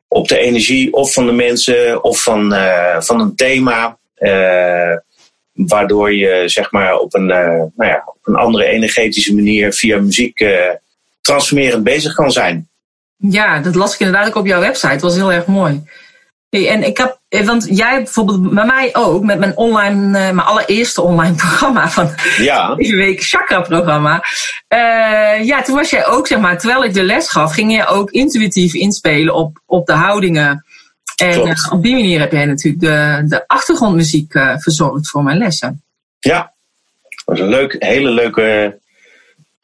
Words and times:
op 0.08 0.28
de 0.28 0.38
energie 0.38 0.94
of 0.94 1.14
van 1.14 1.26
de 1.26 1.32
mensen 1.32 2.04
of 2.04 2.24
van, 2.24 2.54
van 3.00 3.20
een 3.20 3.36
thema. 3.36 3.98
waardoor 5.54 6.14
je 6.14 6.44
zeg 6.46 6.72
maar 6.72 6.98
op 6.98 7.14
een, 7.14 7.26
nou 7.26 7.72
ja, 7.76 8.04
op 8.06 8.18
een 8.24 8.36
andere 8.36 8.66
energetische 8.66 9.36
manier 9.36 9.74
via 9.74 10.00
muziek 10.00 10.46
transformerend 11.22 11.84
bezig 11.84 12.14
kan 12.14 12.32
zijn. 12.32 12.70
Ja, 13.30 13.60
dat 13.60 13.76
las 13.76 13.94
ik 13.94 14.00
inderdaad 14.00 14.28
ook 14.28 14.36
op 14.36 14.46
jouw 14.46 14.60
website. 14.60 14.92
Dat 14.92 15.02
was 15.02 15.16
heel 15.16 15.32
erg 15.32 15.46
mooi. 15.46 15.84
En 16.50 16.84
ik 16.84 16.98
heb, 16.98 17.10
eh, 17.10 17.16
want 17.40 17.68
jij 17.70 17.96
bijvoorbeeld 18.04 18.54
bij 18.54 18.66
mij 18.66 18.90
ook, 18.94 19.24
met 19.24 19.40
mijn 19.40 19.58
online, 19.58 20.06
uh, 20.06 20.12
mijn 20.12 20.40
allereerste 20.40 21.02
online 21.02 21.36
programma 21.46 21.90
van 21.90 22.10
ja. 22.38 22.76
deze 22.76 22.96
week, 22.96 23.22
Chakra-programma. 23.22 24.24
Uh, 24.70 25.46
ja, 25.46 25.62
toen 25.62 25.76
was 25.76 25.90
jij 25.90 26.08
ook, 26.08 26.28
zeg 26.28 26.40
maar, 26.40 26.58
terwijl 26.58 26.84
ik 26.84 26.94
de 26.94 27.04
les 27.04 27.30
gaf, 27.30 27.54
ging 27.54 27.76
je 27.76 27.86
ook 27.86 28.12
intuïtief 28.12 28.74
inspelen 28.74 29.34
op, 29.34 29.62
op 29.66 29.86
de 29.86 29.94
houdingen. 29.94 30.66
En 31.16 31.48
uh, 31.48 31.72
op 31.72 31.84
die 31.84 31.94
manier 31.94 32.20
heb 32.20 32.32
jij 32.32 32.46
natuurlijk 32.46 32.84
de, 32.84 33.24
de 33.28 33.48
achtergrondmuziek 33.48 34.32
verzorgd 34.58 35.10
voor 35.10 35.24
mijn 35.24 35.38
lessen. 35.38 35.84
Ja, 36.20 36.54
dat 37.02 37.24
was 37.26 37.40
een 37.40 37.50
leuk, 37.50 37.76
hele 37.80 38.10
leuke, 38.10 38.80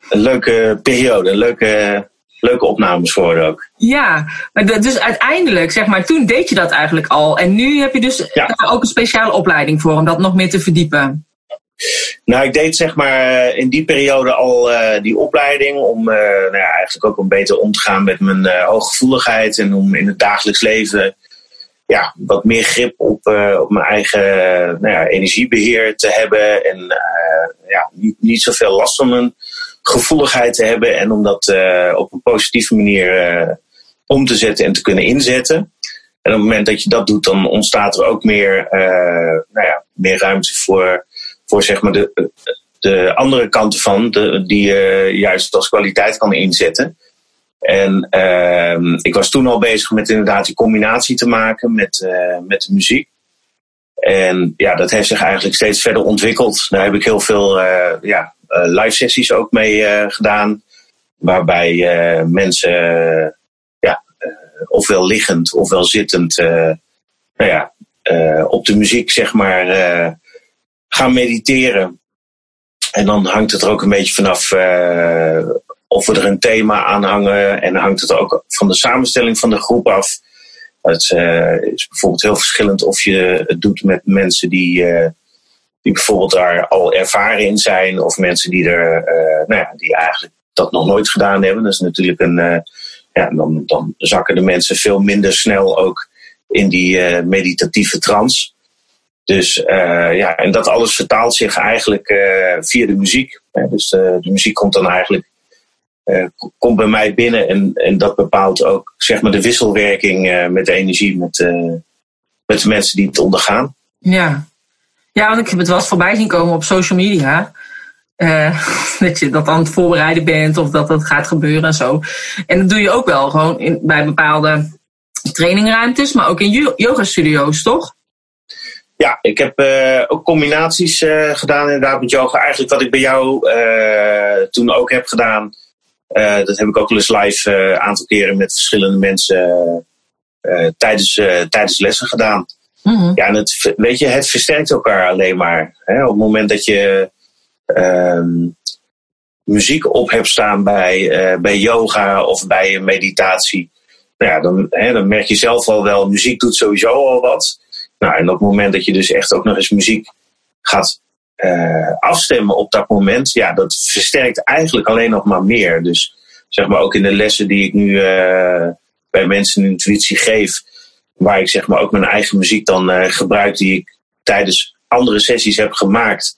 een 0.10 0.20
leuke 0.20 0.80
periode, 0.84 1.30
een 1.30 1.38
leuke 1.38 2.08
leuke 2.40 2.66
opnames 2.66 3.14
geworden 3.14 3.46
ook. 3.46 3.70
Ja, 3.76 4.26
maar 4.54 4.66
dus 4.66 5.00
uiteindelijk, 5.00 5.72
zeg 5.72 5.86
maar, 5.86 6.06
toen 6.06 6.26
deed 6.26 6.50
je 6.50 6.56
dat 6.56 6.72
eigenlijk 6.72 7.08
al. 7.08 7.38
En 7.38 7.56
nu 7.56 7.80
heb 7.80 7.94
je 7.94 8.02
dus 8.02 8.36
ook 8.66 8.82
een 8.82 8.88
speciale 8.88 9.32
opleiding 9.32 9.82
voor 9.82 9.94
om 9.94 10.06
dat 10.06 10.20
nog 10.20 10.36
meer 10.36 10.50
te 10.50 10.60
verdiepen. 10.60 11.28
Nou, 12.26 12.46
ik 12.46 12.54
deed 12.54 12.76
zeg 12.76 12.96
maar 12.96 13.56
in 13.56 13.70
die 13.70 13.86
periode 13.86 14.34
al 14.34 14.72
uh, 14.72 15.02
die 15.02 15.18
opleiding 15.18 15.78
om 15.78 16.00
uh, 16.00 16.16
nou 16.16 16.58
ja, 16.58 16.72
eigenlijk 16.74 17.06
ook 17.06 17.18
om 17.18 17.28
beter 17.28 17.58
om 17.58 17.72
te 17.72 17.80
gaan 17.80 18.04
met 18.04 18.20
mijn 18.20 18.46
uh, 18.46 18.64
hooggevoeligheid 18.64 19.60
en 19.60 19.74
om 19.74 19.96
in 19.96 20.08
het 20.08 20.20
dagelijks 20.20 20.62
leven 20.62 21.16
ja, 21.86 22.16
wat 22.18 22.44
meer 22.44 22.64
grip 22.64 22.94
op, 22.98 23.28
op 23.60 23.70
mijn 23.70 23.86
eigen 23.86 24.22
nou 24.82 24.94
ja, 24.94 25.08
energiebeheer 25.08 25.96
te 25.96 26.08
hebben 26.12 26.66
en 26.66 26.78
ja, 27.68 27.90
niet, 27.94 28.16
niet 28.20 28.42
zoveel 28.42 28.76
last 28.76 28.96
van 28.96 29.10
mijn 29.10 29.36
gevoeligheid 29.88 30.54
te 30.54 30.66
hebben 30.66 30.98
en 30.98 31.12
om 31.12 31.24
dat 31.24 31.54
op 31.96 32.14
een 32.14 32.22
positieve 32.22 32.76
manier 32.76 33.60
om 34.06 34.26
te 34.26 34.36
zetten 34.36 34.66
en 34.66 34.74
te 34.74 34.82
kunnen 34.82 35.04
inzetten. 35.04 35.58
En 36.22 36.34
op 36.34 36.40
het 36.40 36.48
moment 36.48 36.66
dat 36.66 36.84
je 36.84 36.90
dat 36.90 37.08
doet, 37.08 37.24
dan 37.24 37.48
ontstaat 37.48 37.98
er 37.98 38.06
ook 38.06 38.24
meer, 38.24 38.68
nou 39.52 39.68
ja, 39.68 39.84
meer 39.94 40.18
ruimte 40.18 40.54
voor 40.54 41.06
voor 41.48 41.64
zeg 41.64 41.82
maar 41.82 41.92
de, 41.92 42.32
de 42.80 43.16
andere 43.16 43.50
kanten 43.50 43.80
van, 43.80 44.12
de, 44.12 44.44
die 44.46 44.68
je 44.68 45.12
juist 45.14 45.56
als 45.56 45.70
kwaliteit 45.70 46.18
kan 46.18 46.34
inzetten. 46.34 46.98
En 47.60 48.08
uh, 48.12 48.98
ik 49.02 49.14
was 49.14 49.30
toen 49.30 49.48
al 49.48 49.60
bezig 49.60 49.92
met 49.92 50.10
inderdaad 50.10 50.46
die 50.46 50.56
combinatie 50.56 51.16
te 51.16 51.28
maken 51.28 51.74
met, 51.74 52.08
met 52.48 52.62
de 52.62 52.74
muziek. 52.74 53.10
En 53.96 54.54
ja, 54.58 54.76
dat 54.76 54.92
heeft 54.92 55.08
zich 55.08 55.22
eigenlijk 55.22 55.56
steeds 55.56 55.82
verder 55.82 56.04
ontwikkeld. 56.04 56.66
Daar 56.70 56.84
heb 56.84 56.94
ik 56.94 57.04
heel 57.04 57.20
veel 57.20 57.62
ja, 58.02 58.36
live 58.48 58.92
sessies 58.92 59.32
ook 59.32 59.52
mee 59.52 60.10
gedaan. 60.10 60.64
Waarbij 61.16 61.76
mensen 62.26 62.72
ja, 63.80 64.04
ofwel 64.68 65.06
liggend 65.06 65.54
ofwel 65.54 65.86
zittend 65.86 66.38
nou 66.38 66.78
ja, 67.36 67.74
op 68.48 68.66
de 68.66 68.78
muziek 68.78 69.12
zeg 69.12 69.34
maar 69.34 69.66
gaan 70.88 71.14
mediteren. 71.14 72.00
En 72.92 73.06
dan 73.06 73.26
hangt 73.26 73.52
het 73.52 73.62
er 73.62 73.70
ook 73.70 73.82
een 73.82 73.90
beetje 73.90 74.14
vanaf 74.14 74.52
of 75.88 76.06
we 76.06 76.14
er 76.14 76.26
een 76.26 76.40
thema 76.40 76.86
aan 76.86 77.04
hangen. 77.04 77.62
En 77.62 77.76
hangt 77.76 78.02
het 78.02 78.12
ook 78.12 78.44
van 78.48 78.68
de 78.68 78.76
samenstelling 78.76 79.40
van 79.40 79.50
de 79.50 79.62
groep 79.62 79.88
af. 79.88 80.20
Het 80.82 81.02
is 81.74 81.88
bijvoorbeeld 81.88 82.22
heel 82.22 82.36
verschillend 82.36 82.84
of 82.84 83.02
je 83.02 83.44
het 83.48 83.62
doet 83.62 83.84
met 83.84 84.02
mensen 84.04 84.50
die, 84.50 84.86
die 85.88 85.96
bijvoorbeeld 85.96 86.32
daar 86.32 86.68
al 86.68 86.94
ervaren 86.94 87.46
in 87.46 87.58
zijn. 87.58 88.02
Of 88.02 88.18
mensen 88.18 88.52
die, 88.52 88.70
er, 88.70 89.04
nou 89.48 89.62
ja, 89.62 89.74
die 89.76 89.96
eigenlijk 89.96 90.34
dat 90.54 90.72
nog 90.72 90.86
nooit 90.86 91.10
gedaan 91.10 91.44
hebben. 91.44 91.64
Dat 91.64 91.74
is 91.74 91.80
natuurlijk 91.80 92.20
een. 92.20 92.64
ja, 93.14 93.30
dan, 93.30 93.64
dan 93.66 93.94
zakken 93.98 94.36
de 94.36 94.42
mensen 94.42 94.76
veel 94.76 95.00
minder 95.00 95.34
snel 95.34 95.78
ook 95.78 96.10
in 96.48 96.70
die 96.70 97.02
meditatieve 97.22 98.00
trance. 98.00 98.50
Dus 99.24 99.56
ja, 99.56 100.36
en 100.36 100.52
dat 100.52 100.68
alles 100.68 100.96
vertaalt 100.96 101.36
zich 101.36 101.58
eigenlijk 101.58 102.08
via 102.60 102.86
de 102.86 102.96
muziek. 102.96 103.42
dus 103.70 103.92
uh, 103.92 104.02
de 104.02 104.32
muziek 104.32 104.54
komt 104.54 104.74
dan 104.74 104.90
eigenlijk 104.90 105.30
komt 106.58 106.76
bij 106.76 106.88
mij 106.88 107.14
binnen 107.14 107.48
en, 107.48 107.72
en 107.74 107.98
dat 107.98 108.16
bepaalt 108.16 108.64
ook 108.64 108.94
zeg 108.98 109.22
maar 109.22 109.32
de 109.32 109.42
wisselwerking 109.42 110.48
met 110.52 110.66
de 110.66 110.72
energie 110.72 111.18
met, 111.18 111.38
met 112.46 112.62
de 112.62 112.68
mensen 112.68 112.98
die 112.98 113.08
het 113.08 113.20
ondergaan. 113.20 113.76
Ja. 113.98 114.48
Ja, 115.18 115.28
want 115.28 115.40
ik 115.40 115.48
heb 115.50 115.60
het 115.60 115.68
wel 115.68 115.78
eens 115.78 115.88
voorbij 115.88 116.16
zien 116.16 116.28
komen 116.28 116.54
op 116.54 116.64
social 116.64 117.00
media. 117.00 117.52
dat 119.00 119.20
je 119.20 119.30
dat 119.30 119.48
aan 119.48 119.60
het 119.60 119.70
voorbereiden 119.70 120.24
bent 120.24 120.58
of 120.58 120.70
dat 120.70 120.88
dat 120.88 121.06
gaat 121.06 121.28
gebeuren 121.28 121.64
en 121.64 121.74
zo. 121.74 122.02
En 122.46 122.60
dat 122.60 122.70
doe 122.70 122.80
je 122.80 122.90
ook 122.90 123.06
wel 123.06 123.30
gewoon 123.30 123.60
in, 123.60 123.80
bij 123.82 124.06
bepaalde 124.06 124.80
trainingruimtes, 125.32 126.14
maar 126.14 126.28
ook 126.28 126.42
in 126.42 126.74
yoga 126.76 127.04
studio's, 127.04 127.64
toch? 127.64 127.96
Ja, 128.96 129.18
ik 129.22 129.38
heb 129.38 129.60
uh, 129.60 130.04
ook 130.08 130.24
combinaties 130.24 131.02
uh, 131.02 131.36
gedaan 131.36 131.66
inderdaad 131.66 132.02
met 132.02 132.12
yoga. 132.12 132.40
Eigenlijk 132.40 132.72
wat 132.72 132.82
ik 132.82 132.92
bij 132.92 133.00
jou 133.00 133.40
toen 134.50 134.74
ook 134.74 134.92
heb 134.92 135.06
gedaan. 135.06 135.52
dat 136.46 136.58
heb 136.58 136.68
ik 136.68 136.78
ook 136.78 136.90
wel 136.90 136.98
eens 136.98 137.10
live 137.10 137.52
een 137.52 137.80
aantal 137.80 138.06
keren 138.06 138.38
met 138.38 138.54
verschillende 138.54 138.98
mensen 138.98 139.86
tijdens, 140.78 141.14
tijdens 141.50 141.80
lessen 141.80 142.08
gedaan. 142.08 142.46
Mm-hmm. 142.88 143.12
Ja, 143.16 143.34
het, 143.34 143.74
weet 143.78 144.00
je, 144.00 144.08
het 144.08 144.30
versterkt 144.30 144.72
elkaar 144.72 145.10
alleen 145.10 145.38
maar. 145.38 145.76
Hè? 145.86 146.04
Op 146.04 146.10
het 146.10 146.18
moment 146.18 146.50
dat 146.50 146.66
je 146.66 147.12
ehm, 147.66 148.30
muziek 149.44 149.94
op 149.94 150.12
hebt 150.12 150.28
staan 150.28 150.64
bij, 150.64 151.38
bij 151.42 151.58
yoga 151.58 152.24
of 152.24 152.48
bij 152.48 152.80
meditatie. 152.80 153.72
Nou 154.18 154.32
ja, 154.32 154.40
dan, 154.40 154.68
hè, 154.70 154.94
dan 154.94 155.08
merk 155.08 155.26
je 155.26 155.36
zelf 155.36 155.68
al 155.68 155.84
wel, 155.84 156.10
muziek 156.10 156.40
doet 156.40 156.56
sowieso 156.56 156.88
al 156.88 157.22
wat. 157.22 157.60
Nou, 158.00 158.16
en 158.16 158.30
op 158.30 158.40
het 158.40 158.48
moment 158.48 158.74
dat 158.74 158.86
je 158.86 158.94
dus 158.94 159.12
echt 159.12 159.34
ook 159.34 159.44
nog 159.44 159.56
eens 159.56 159.70
muziek 159.70 160.10
gaat 160.62 161.02
uh, 161.38 161.98
afstemmen 162.00 162.58
op 162.58 162.72
dat 162.72 162.90
moment, 162.90 163.32
ja, 163.32 163.54
dat 163.54 163.76
versterkt 163.76 164.44
eigenlijk 164.44 164.88
alleen 164.88 165.10
nog 165.10 165.26
maar 165.26 165.44
meer. 165.44 165.84
Dus 165.84 166.16
zeg 166.48 166.68
maar 166.68 166.80
ook 166.80 166.96
in 166.96 167.04
de 167.04 167.12
lessen 167.12 167.48
die 167.48 167.64
ik 167.64 167.74
nu 167.74 167.90
uh, 167.90 168.68
bij 169.10 169.28
mensen 169.28 169.64
in 169.64 169.70
intuïtie 169.70 170.18
geef, 170.18 170.62
waar 171.18 171.40
ik 171.40 171.50
zeg 171.50 171.68
maar 171.68 171.80
ook 171.80 171.92
mijn 171.92 172.04
eigen 172.04 172.38
muziek 172.38 172.66
dan 172.66 172.90
uh, 172.90 173.06
gebruik, 173.06 173.58
die 173.58 173.78
ik 173.78 173.98
tijdens 174.24 174.76
andere 174.88 175.20
sessies 175.20 175.58
heb 175.58 175.72
gemaakt. 175.72 176.36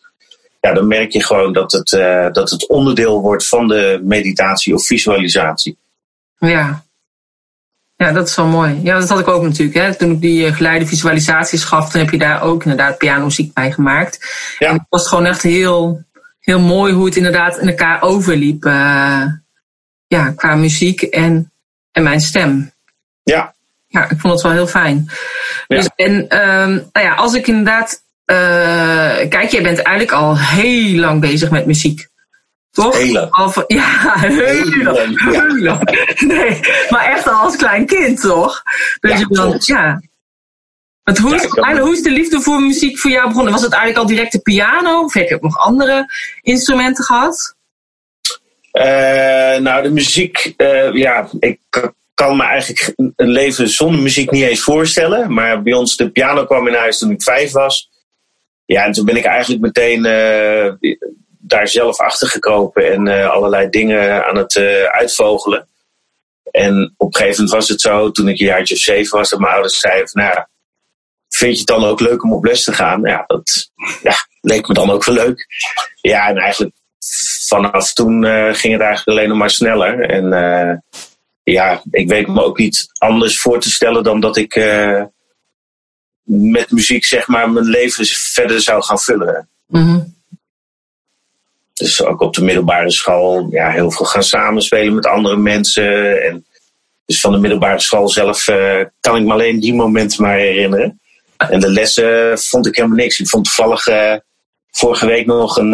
Ja, 0.62 0.74
dan 0.74 0.88
merk 0.88 1.12
je 1.12 1.24
gewoon 1.24 1.54
dat 1.54 1.72
het, 1.72 1.90
dat 2.34 2.50
het 2.50 2.68
onderdeel 2.68 3.22
wordt 3.22 3.48
van 3.48 3.68
de 3.68 4.00
meditatie 4.04 4.74
of 4.74 4.86
visualisatie. 4.86 5.78
Ja, 6.38 6.84
ja, 8.04 8.12
dat 8.12 8.28
is 8.28 8.36
wel 8.36 8.46
mooi. 8.46 8.80
Ja, 8.84 9.00
dat 9.00 9.10
had 9.10 9.20
ik 9.20 9.28
ook 9.28 9.44
natuurlijk. 9.44 9.78
Hè. 9.78 9.96
Toen 9.96 10.12
ik 10.12 10.22
die 10.22 10.46
eh, 10.46 10.56
geleide 10.56 10.86
visualisaties 10.86 11.64
gaf, 11.64 11.90
toen 11.90 12.02
heb 12.02 12.10
je 12.10 12.18
daar 12.18 12.42
ook 12.42 12.64
inderdaad 12.64 12.98
pianomuziek 12.98 13.54
bij 13.54 13.72
gemaakt. 13.72 14.20
Ja. 14.60 14.68
En 14.68 14.74
het 14.74 14.86
was 14.90 15.08
gewoon 15.08 15.26
echt 15.26 15.42
heel, 15.42 16.04
heel 16.40 16.60
mooi 16.60 16.94
hoe 16.94 17.06
het 17.06 17.16
inderdaad 17.16 17.58
in 17.58 17.68
elkaar 17.68 18.02
overliep. 18.02 18.66
Uh, 18.66 19.24
ja, 20.08 20.32
qua 20.36 20.56
muziek 20.56 21.02
en, 21.02 21.52
en 21.92 22.04
mijn 22.04 22.22
stem. 22.22 22.72
Ja. 23.24 23.54
Ja, 23.92 24.10
ik 24.10 24.20
vond 24.20 24.34
het 24.34 24.42
wel 24.42 24.52
heel 24.52 24.68
fijn. 24.68 25.10
Ja. 25.68 25.76
Dus, 25.76 25.90
en 25.96 26.14
um, 26.14 26.90
nou 26.92 27.06
ja, 27.06 27.14
als 27.16 27.34
ik 27.34 27.48
inderdaad... 27.48 28.02
Uh, 28.26 28.38
kijk, 29.30 29.50
jij 29.50 29.62
bent 29.62 29.82
eigenlijk 29.82 30.18
al 30.18 30.40
heel 30.40 31.00
lang 31.00 31.22
bezig 31.22 31.50
met 31.52 31.66
muziek. 31.66 32.08
Toch? 32.72 32.98
Heel 32.98 33.30
ja, 33.68 34.14
heel 34.16 35.58
lang. 35.58 36.14
Nee, 36.20 36.60
maar 36.90 37.06
echt 37.06 37.28
al 37.28 37.34
als 37.34 37.56
klein 37.56 37.86
kind, 37.86 38.22
toch? 38.22 38.64
Dus 39.00 39.20
ja, 39.20 39.26
dan, 39.30 39.56
ja. 39.60 40.02
Want 41.04 41.18
hoe, 41.18 41.36
is, 41.36 41.44
hoe 41.80 41.92
is 41.92 42.02
de 42.02 42.12
liefde 42.12 42.42
voor 42.42 42.62
muziek 42.62 42.98
voor 42.98 43.12
jou 43.12 43.28
begonnen? 43.28 43.54
Was 43.54 43.62
het 43.62 43.74
eigenlijk 43.74 44.02
al 44.02 44.16
direct 44.16 44.32
de 44.32 44.40
piano? 44.40 45.04
Of 45.04 45.14
heb 45.14 45.30
je 45.30 45.36
ook 45.36 45.42
nog 45.42 45.58
andere 45.58 46.14
instrumenten 46.42 47.04
gehad? 47.04 47.56
Uh, 48.74 48.84
nou, 49.58 49.84
de 49.84 49.90
muziek, 49.92 50.54
uh, 50.58 50.94
ja, 50.94 51.30
ik 51.40 51.60
kan 52.20 52.38
me 52.38 52.44
eigenlijk 52.44 52.94
een 53.16 53.30
leven 53.30 53.70
zonder 53.70 54.02
muziek 54.02 54.32
niet 54.32 54.44
eens 54.44 54.62
voorstellen. 54.62 55.34
Maar 55.34 55.62
bij 55.62 55.74
ons, 55.74 55.96
de 55.96 56.12
piano 56.12 56.46
kwam 56.46 56.68
in 56.68 56.74
huis 56.74 56.98
toen 56.98 57.12
ik 57.12 57.24
vijf 57.24 57.52
was. 57.52 57.90
Ja, 58.66 58.86
en 58.86 58.92
toen 58.92 59.06
ben 59.06 59.18
ik 59.18 59.26
eigenlijk 59.26 59.62
meteen 59.62 60.06
uh, 60.06 60.94
daar 61.28 61.68
zelf 61.68 62.00
achter 62.00 62.28
gekropen 62.28 62.92
en 62.92 63.06
uh, 63.06 63.30
allerlei 63.30 63.70
dingen 63.70 64.26
aan 64.26 64.38
het 64.38 64.56
uh, 64.56 64.84
uitvogelen. 64.84 65.68
En 66.52 66.94
op 66.98 67.08
een 67.08 67.16
gegeven 67.16 67.44
moment 67.44 67.56
was 67.60 67.70
het 67.70 67.82
zo, 67.82 68.12
toen 68.12 68.28
ik 68.28 68.40
een 68.40 68.46
jaartje 68.46 68.76
of 68.76 68.82
zeven 68.82 69.18
was, 69.18 69.30
dat 69.30 69.40
mijn 69.40 69.54
ouders 69.54 69.80
zeiden 69.80 70.10
van, 70.10 70.22
nou, 70.22 70.46
vind 71.30 71.52
je 71.52 71.58
het 71.58 71.68
dan 71.68 71.84
ook 71.84 72.00
leuk 72.00 72.24
om 72.24 72.34
op 72.34 72.46
les 72.46 72.64
te 72.64 72.74
gaan? 72.74 73.02
Ja, 73.04 73.24
dat 73.28 73.72
ja, 74.04 74.14
leek 74.42 74.68
me 74.68 74.74
dan 74.74 74.92
ook 74.92 75.04
wel 75.04 75.16
leuk. 75.16 75.46
Ja, 76.02 76.28
en 76.28 76.38
eigenlijk 76.38 76.76
vanaf 77.48 77.94
toen 77.94 78.24
ging 78.56 78.74
het 78.74 78.82
eigenlijk 78.82 79.08
alleen 79.08 79.30
nog 79.30 79.38
maar 79.38 79.50
sneller. 79.50 80.10
En 80.10 80.34
ja, 81.52 81.82
ik 81.92 82.08
weet 82.08 82.28
me 82.28 82.44
ook 82.44 82.58
niet 82.58 82.88
anders 82.98 83.40
voor 83.40 83.60
te 83.60 83.70
stellen 83.70 84.04
dan 84.04 84.20
dat 84.20 84.38
ik 84.38 84.56
met 86.24 86.72
muziek 86.72 87.06
zeg 87.06 87.28
maar 87.28 87.52
mijn 87.52 87.66
leven 87.66 88.06
verder 88.06 88.62
zou 88.62 88.84
gaan 88.84 89.00
vullen. 89.00 89.50
Mm 89.68 90.18
dus 91.80 92.04
ook 92.04 92.22
op 92.22 92.34
de 92.34 92.44
middelbare 92.44 92.92
school 92.92 93.48
ja, 93.50 93.72
heel 93.72 93.92
veel 93.92 94.06
gaan 94.06 94.24
samenspelen 94.24 94.96
met 94.96 95.06
andere 95.06 95.38
mensen. 95.38 96.22
En 96.24 96.46
dus 97.06 97.20
van 97.20 97.32
de 97.32 97.38
middelbare 97.38 97.80
school 97.80 98.10
zelf 98.10 98.48
uh, 98.48 98.82
kan 99.00 99.16
ik 99.16 99.24
me 99.24 99.34
alleen 99.34 99.60
die 99.60 99.74
momenten 99.74 100.24
maar 100.24 100.38
herinneren. 100.38 101.00
En 101.38 101.60
de 101.60 101.72
lessen 101.72 102.40
vond 102.40 102.68
ik 102.68 102.76
helemaal 102.76 102.98
niks. 102.98 103.20
Ik 103.20 103.30
vond 103.30 103.44
toevallig 103.44 103.88
uh, 103.88 104.14
vorige 104.72 105.06
week 105.06 105.26
nog 105.26 105.58
een, 105.58 105.74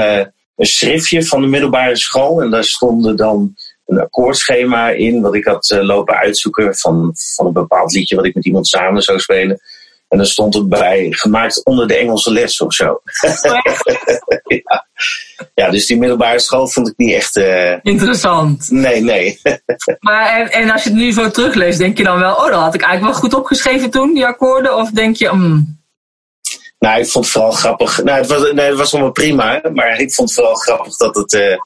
een 0.55 0.65
schriftje 0.65 1.25
van 1.25 1.41
de 1.41 1.47
middelbare 1.47 1.97
school. 1.97 2.41
En 2.41 2.49
daar 2.49 2.63
stond 2.63 3.17
dan 3.17 3.55
een 3.85 3.99
akkoordschema 3.99 4.89
in, 4.89 5.21
wat 5.21 5.35
ik 5.35 5.45
had 5.45 5.77
lopen 5.81 6.15
uitzoeken 6.15 6.75
van, 6.75 7.11
van 7.35 7.45
een 7.45 7.53
bepaald 7.53 7.93
liedje 7.93 8.15
wat 8.15 8.25
ik 8.25 8.35
met 8.35 8.45
iemand 8.45 8.67
samen 8.67 9.01
zou 9.01 9.19
spelen. 9.19 9.59
En 10.07 10.17
dan 10.17 10.25
stond 10.25 10.53
het 10.53 10.69
bij 10.69 11.07
gemaakt 11.09 11.65
onder 11.65 11.87
de 11.87 11.95
Engelse 11.95 12.31
les 12.31 12.61
of 12.61 12.73
zo. 12.73 13.01
ja. 14.63 14.87
ja, 15.53 15.69
dus 15.69 15.85
die 15.85 15.97
middelbare 15.97 16.39
school 16.39 16.67
vond 16.67 16.87
ik 16.87 16.93
niet 16.97 17.13
echt. 17.13 17.35
Uh... 17.35 17.77
Interessant. 17.81 18.71
Nee, 18.71 19.01
nee. 19.01 19.41
maar 19.99 20.39
en, 20.39 20.51
en, 20.51 20.69
als 20.69 20.83
je 20.83 20.89
het 20.89 20.97
nu 20.97 21.11
zo 21.11 21.29
terugleest, 21.29 21.77
denk 21.77 21.97
je 21.97 22.03
dan 22.03 22.19
wel, 22.19 22.35
oh, 22.35 22.45
dat 22.45 22.61
had 22.61 22.73
ik 22.73 22.81
eigenlijk 22.81 23.11
wel 23.13 23.21
goed 23.21 23.39
opgeschreven 23.39 23.89
toen, 23.89 24.13
die 24.13 24.25
akkoorden? 24.25 24.75
Of 24.75 24.89
denk 24.89 25.15
je, 25.15 25.31
mm. 25.31 25.83
Nou, 26.79 26.99
ik 26.99 27.07
vond 27.07 27.25
het 27.25 27.33
vooral 27.33 27.51
grappig. 27.51 28.03
Nou, 28.03 28.17
het 28.17 28.27
was, 28.27 28.51
nee, 28.51 28.65
het 28.65 28.77
was 28.77 28.93
allemaal 28.93 29.11
prima, 29.11 29.61
maar 29.73 29.99
ik 29.99 30.13
vond 30.13 30.29
het 30.29 30.37
vooral 30.37 30.55
grappig 30.55 30.95
dat 30.95 31.15
het. 31.15 31.33
Uh, 31.33 31.57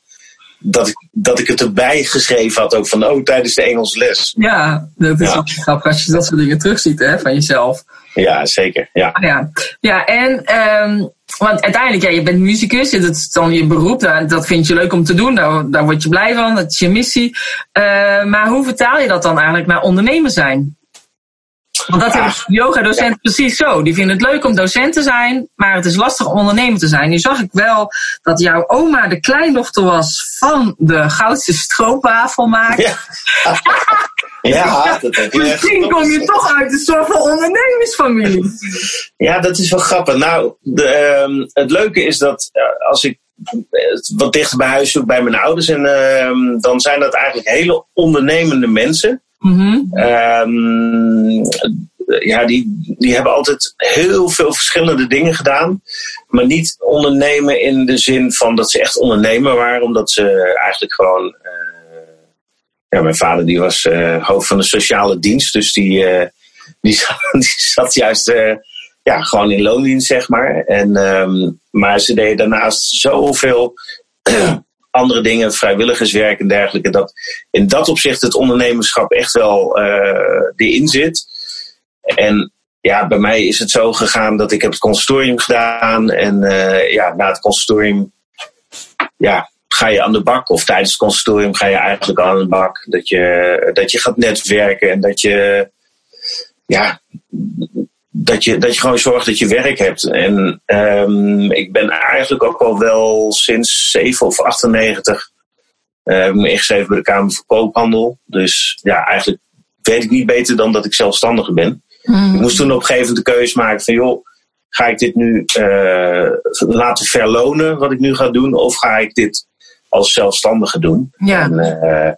dat 0.59 0.87
ik, 0.87 1.07
dat 1.11 1.39
ik 1.39 1.47
het 1.47 1.61
erbij 1.61 2.03
geschreven 2.03 2.61
had, 2.61 2.75
ook 2.75 2.87
van 2.87 3.05
oh, 3.05 3.23
tijdens 3.23 3.53
de 3.53 3.63
Engelse 3.63 3.99
les. 3.99 4.33
Ja, 4.37 4.87
dat 4.95 5.19
is 5.19 5.35
ook 5.35 5.49
grappig 5.49 5.85
als 5.85 6.05
je 6.05 6.11
dat 6.11 6.25
soort 6.25 6.39
dingen 6.39 6.57
terugziet 6.57 6.99
hè, 6.99 7.19
van 7.19 7.33
jezelf. 7.33 7.83
Ja, 8.13 8.45
zeker. 8.45 8.89
Ja, 8.93 9.17
ja. 9.21 9.49
ja 9.79 10.05
en 10.05 10.55
um, 10.89 11.11
want 11.37 11.61
uiteindelijk, 11.61 12.03
ja, 12.03 12.09
je 12.09 12.23
bent 12.23 12.39
muzikus, 12.39 12.91
dat 12.91 13.15
is 13.15 13.31
dan 13.31 13.53
je 13.53 13.65
beroep, 13.65 13.99
dat, 13.99 14.29
dat 14.29 14.45
vind 14.45 14.67
je 14.67 14.73
leuk 14.73 14.93
om 14.93 15.03
te 15.03 15.13
doen, 15.13 15.35
daar, 15.35 15.69
daar 15.69 15.83
word 15.83 16.03
je 16.03 16.09
blij 16.09 16.33
van, 16.33 16.55
dat 16.55 16.71
is 16.71 16.79
je 16.79 16.89
missie. 16.89 17.37
Uh, 17.77 18.23
maar 18.23 18.47
hoe 18.47 18.63
vertaal 18.63 18.99
je 18.99 19.07
dat 19.07 19.23
dan 19.23 19.37
eigenlijk 19.37 19.67
naar 19.67 19.81
ondernemer 19.81 20.31
zijn? 20.31 20.77
Want 21.89 22.01
dat 22.01 22.13
hebben 22.13 22.33
yoga-docenten 22.47 23.19
precies 23.19 23.55
zo. 23.55 23.81
Die 23.81 23.93
vinden 23.93 24.17
het 24.17 24.25
leuk 24.25 24.45
om 24.45 24.55
docent 24.55 24.93
te 24.93 25.01
zijn, 25.01 25.49
maar 25.55 25.75
het 25.75 25.85
is 25.85 25.95
lastig 25.95 26.27
om 26.27 26.37
ondernemer 26.37 26.79
te 26.79 26.87
zijn. 26.87 27.09
Nu 27.09 27.17
zag 27.17 27.39
ik 27.39 27.49
wel 27.51 27.91
dat 28.21 28.39
jouw 28.39 28.67
oma 28.67 29.07
de 29.07 29.19
kleindochter 29.19 29.83
was 29.83 30.35
van 30.37 30.75
de 30.77 31.09
goudste 31.09 31.53
stroopwafelmaker. 31.53 32.79
Ja. 32.79 32.97
Ja, 34.41 34.99
dat 34.99 35.15
heb 35.15 35.33
je 35.33 35.37
Misschien 35.37 35.89
kom 35.89 36.03
je 36.11 36.23
toch 36.23 36.57
uit 36.57 36.71
een 36.71 36.79
soort 36.79 37.07
van 37.07 37.21
ondernemersfamilie. 37.21 38.45
Ja, 39.17 39.39
dat 39.39 39.57
is 39.57 39.69
wel 39.69 39.79
grappig. 39.79 40.17
Nou, 40.17 40.53
de, 40.61 41.25
uh, 41.29 41.45
het 41.63 41.71
leuke 41.71 42.03
is 42.03 42.17
dat 42.17 42.49
uh, 42.53 42.87
als 42.89 43.03
ik 43.03 43.19
wat 44.15 44.33
dichter 44.33 44.57
bij 44.57 44.67
huis 44.67 44.91
zoek 44.91 45.05
bij 45.05 45.21
mijn 45.21 45.35
ouders, 45.35 45.67
en, 45.67 45.81
uh, 45.81 46.61
dan 46.61 46.79
zijn 46.79 46.99
dat 46.99 47.13
eigenlijk 47.13 47.47
hele 47.47 47.85
ondernemende 47.93 48.67
mensen. 48.67 49.23
Mm 49.39 49.87
ja, 52.17 52.45
die, 52.45 52.95
die 52.97 53.13
hebben 53.13 53.33
altijd 53.33 53.73
heel 53.77 54.29
veel 54.29 54.53
verschillende 54.53 55.07
dingen 55.07 55.35
gedaan. 55.35 55.81
Maar 56.27 56.45
niet 56.45 56.75
ondernemen 56.79 57.61
in 57.61 57.85
de 57.85 57.97
zin 57.97 58.33
van 58.33 58.55
dat 58.55 58.71
ze 58.71 58.79
echt 58.79 58.97
ondernemer 58.97 59.55
waren, 59.55 59.83
omdat 59.83 60.11
ze 60.11 60.53
eigenlijk 60.61 60.93
gewoon. 60.93 61.25
Uh, 61.25 61.49
ja, 62.89 63.01
mijn 63.01 63.15
vader 63.15 63.45
die 63.45 63.59
was 63.59 63.85
uh, 63.85 64.27
hoofd 64.27 64.47
van 64.47 64.57
de 64.57 64.63
sociale 64.63 65.19
dienst, 65.19 65.53
dus 65.53 65.73
die, 65.73 66.03
uh, 66.03 66.25
die, 66.81 66.99
zat 67.55 67.93
juist 67.93 68.33
ja, 69.03 69.21
gewoon 69.21 69.51
in 69.51 69.61
loondienst, 69.61 70.07
zeg 70.07 70.29
maar. 70.29 70.63
En, 70.63 70.95
um, 70.95 71.59
maar 71.71 71.99
ze 71.99 72.13
deden 72.13 72.37
daarnaast 72.37 72.81
zoveel 72.81 73.73
andere 74.91 75.21
dingen, 75.21 75.53
vrijwilligerswerk 75.53 76.39
en 76.39 76.47
dergelijke. 76.47 76.89
Dat 76.89 77.13
in 77.51 77.67
dat 77.67 77.89
opzicht 77.89 78.21
het 78.21 78.35
ondernemerschap 78.35 79.11
echt 79.11 79.31
wel 79.31 79.79
uh, 79.79 80.41
erin 80.55 80.87
zit. 80.87 81.25
En 82.01 82.51
ja, 82.81 83.07
bij 83.07 83.17
mij 83.17 83.45
is 83.45 83.59
het 83.59 83.69
zo 83.69 83.93
gegaan 83.93 84.37
dat 84.37 84.51
ik 84.51 84.61
heb 84.61 84.71
het 84.71 84.79
consultorium 84.79 85.39
gedaan. 85.39 86.09
En 86.09 86.41
uh, 86.41 86.91
ja, 86.91 87.13
na 87.15 87.27
het 87.27 87.39
consultorium 87.39 88.11
ja, 89.17 89.51
ga 89.67 89.87
je 89.87 90.03
aan 90.03 90.11
de 90.11 90.23
bak. 90.23 90.49
Of 90.49 90.65
tijdens 90.65 90.89
het 90.89 90.99
consultorium 90.99 91.55
ga 91.55 91.65
je 91.65 91.75
eigenlijk 91.75 92.19
aan 92.19 92.39
de 92.39 92.47
bak. 92.47 92.85
Dat 92.89 93.07
je, 93.07 93.69
dat 93.73 93.91
je 93.91 93.99
gaat 93.99 94.17
netwerken 94.17 94.91
en 94.91 95.01
dat 95.01 95.21
je 95.21 95.69
ja, 96.65 97.01
dat 98.09 98.43
je, 98.43 98.57
dat 98.57 98.73
je 98.73 98.81
gewoon 98.81 98.99
zorgt 98.99 99.25
dat 99.25 99.37
je 99.37 99.47
werk 99.47 99.77
hebt. 99.77 100.03
En 100.03 100.61
um, 100.65 101.51
ik 101.51 101.71
ben 101.71 101.89
eigenlijk 101.89 102.43
ook 102.43 102.61
al 102.61 102.79
wel 102.79 103.31
sinds 103.31 103.91
7 103.91 104.27
of 104.27 104.39
98 104.41 105.31
uh, 106.03 106.17
heb 106.17 106.29
ik 106.29 106.35
me 106.35 106.49
ingeschreven 106.49 106.87
bij 106.87 106.97
de 106.97 107.03
Kamer 107.03 107.31
van 107.31 107.43
Koophandel. 107.45 108.19
Dus 108.25 108.79
ja, 108.81 109.05
eigenlijk 109.05 109.41
weet 109.81 110.03
ik 110.03 110.09
niet 110.09 110.25
beter 110.25 110.55
dan 110.55 110.71
dat 110.71 110.85
ik 110.85 110.93
zelfstandige 110.93 111.53
ben. 111.53 111.83
Mm. 112.03 112.35
Ik 112.35 112.41
moest 112.41 112.57
toen 112.57 112.71
op 112.71 112.79
een 112.79 112.85
gegeven 112.85 113.07
moment 113.07 113.25
de 113.25 113.31
keuze 113.31 113.57
maken 113.57 113.81
van 113.81 113.93
joh, 113.93 114.25
ga 114.69 114.87
ik 114.87 114.97
dit 114.97 115.15
nu 115.15 115.45
uh, 115.59 116.29
laten 116.57 117.05
verlonen 117.05 117.77
wat 117.77 117.91
ik 117.91 117.99
nu 117.99 118.15
ga 118.15 118.29
doen, 118.29 118.53
of 118.53 118.75
ga 118.75 118.97
ik 118.97 119.13
dit 119.13 119.47
als 119.89 120.13
zelfstandige 120.13 120.79
doen? 120.79 121.13
Ja. 121.17 121.41
En, 121.41 121.53
uh, 121.83 122.11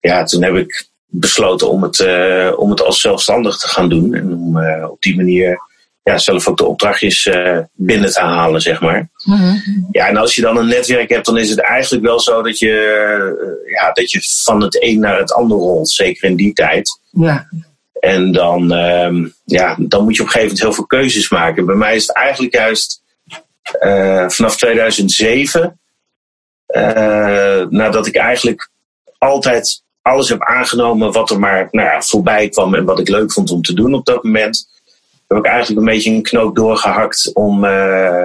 ja, 0.00 0.24
toen 0.24 0.42
heb 0.42 0.54
ik 0.54 0.88
besloten 1.16 1.70
om 1.70 1.82
het, 1.82 1.98
uh, 1.98 2.52
om 2.56 2.70
het 2.70 2.82
als 2.82 3.00
zelfstandig 3.00 3.58
te 3.58 3.68
gaan 3.68 3.88
doen. 3.88 4.14
En 4.14 4.32
om 4.32 4.56
uh, 4.56 4.90
op 4.90 5.02
die 5.02 5.16
manier 5.16 5.58
ja, 6.02 6.18
zelf 6.18 6.48
ook 6.48 6.56
de 6.56 6.66
opdrachtjes 6.66 7.26
uh, 7.26 7.58
binnen 7.72 8.12
te 8.12 8.20
halen, 8.20 8.60
zeg 8.60 8.80
maar. 8.80 9.08
Mm-hmm. 9.24 9.88
Ja, 9.90 10.08
en 10.08 10.16
als 10.16 10.34
je 10.34 10.42
dan 10.42 10.56
een 10.56 10.66
netwerk 10.66 11.08
hebt, 11.08 11.26
dan 11.26 11.38
is 11.38 11.50
het 11.50 11.60
eigenlijk 11.60 12.04
wel 12.04 12.20
zo 12.20 12.42
dat 12.42 12.58
je, 12.58 12.72
ja, 13.66 13.92
dat 13.92 14.10
je 14.10 14.20
van 14.44 14.62
het 14.62 14.82
een 14.82 14.98
naar 14.98 15.18
het 15.18 15.32
ander 15.32 15.56
rolt. 15.56 15.90
Zeker 15.90 16.28
in 16.28 16.36
die 16.36 16.52
tijd. 16.52 17.00
Ja. 17.10 17.48
En 18.00 18.32
dan, 18.32 18.72
um, 18.72 19.34
ja, 19.44 19.76
dan 19.78 20.04
moet 20.04 20.16
je 20.16 20.22
op 20.22 20.26
een 20.26 20.32
gegeven 20.32 20.40
moment 20.40 20.60
heel 20.60 20.72
veel 20.72 20.86
keuzes 20.86 21.28
maken. 21.28 21.66
Bij 21.66 21.74
mij 21.74 21.94
is 21.94 22.06
het 22.06 22.16
eigenlijk 22.16 22.54
juist 22.54 23.02
vanaf 24.26 24.56
2007, 24.56 25.78
nadat 27.68 28.06
ik 28.06 28.16
eigenlijk 28.16 28.70
altijd 29.18 29.83
alles 30.04 30.28
heb 30.28 30.42
aangenomen 30.42 31.12
wat 31.12 31.30
er 31.30 31.38
maar 31.38 31.68
nou 31.70 32.02
voorbij 32.04 32.48
kwam 32.48 32.74
en 32.74 32.84
wat 32.84 32.98
ik 32.98 33.08
leuk 33.08 33.32
vond 33.32 33.50
om 33.50 33.62
te 33.62 33.74
doen 33.74 33.94
op 33.94 34.04
dat 34.04 34.22
moment. 34.24 34.68
Heb 35.28 35.38
ik 35.38 35.44
eigenlijk 35.46 35.80
een 35.80 35.92
beetje 35.94 36.10
een 36.10 36.22
knoop 36.22 36.56
doorgehakt 36.56 37.30
om, 37.34 37.64
uh, 37.64 38.24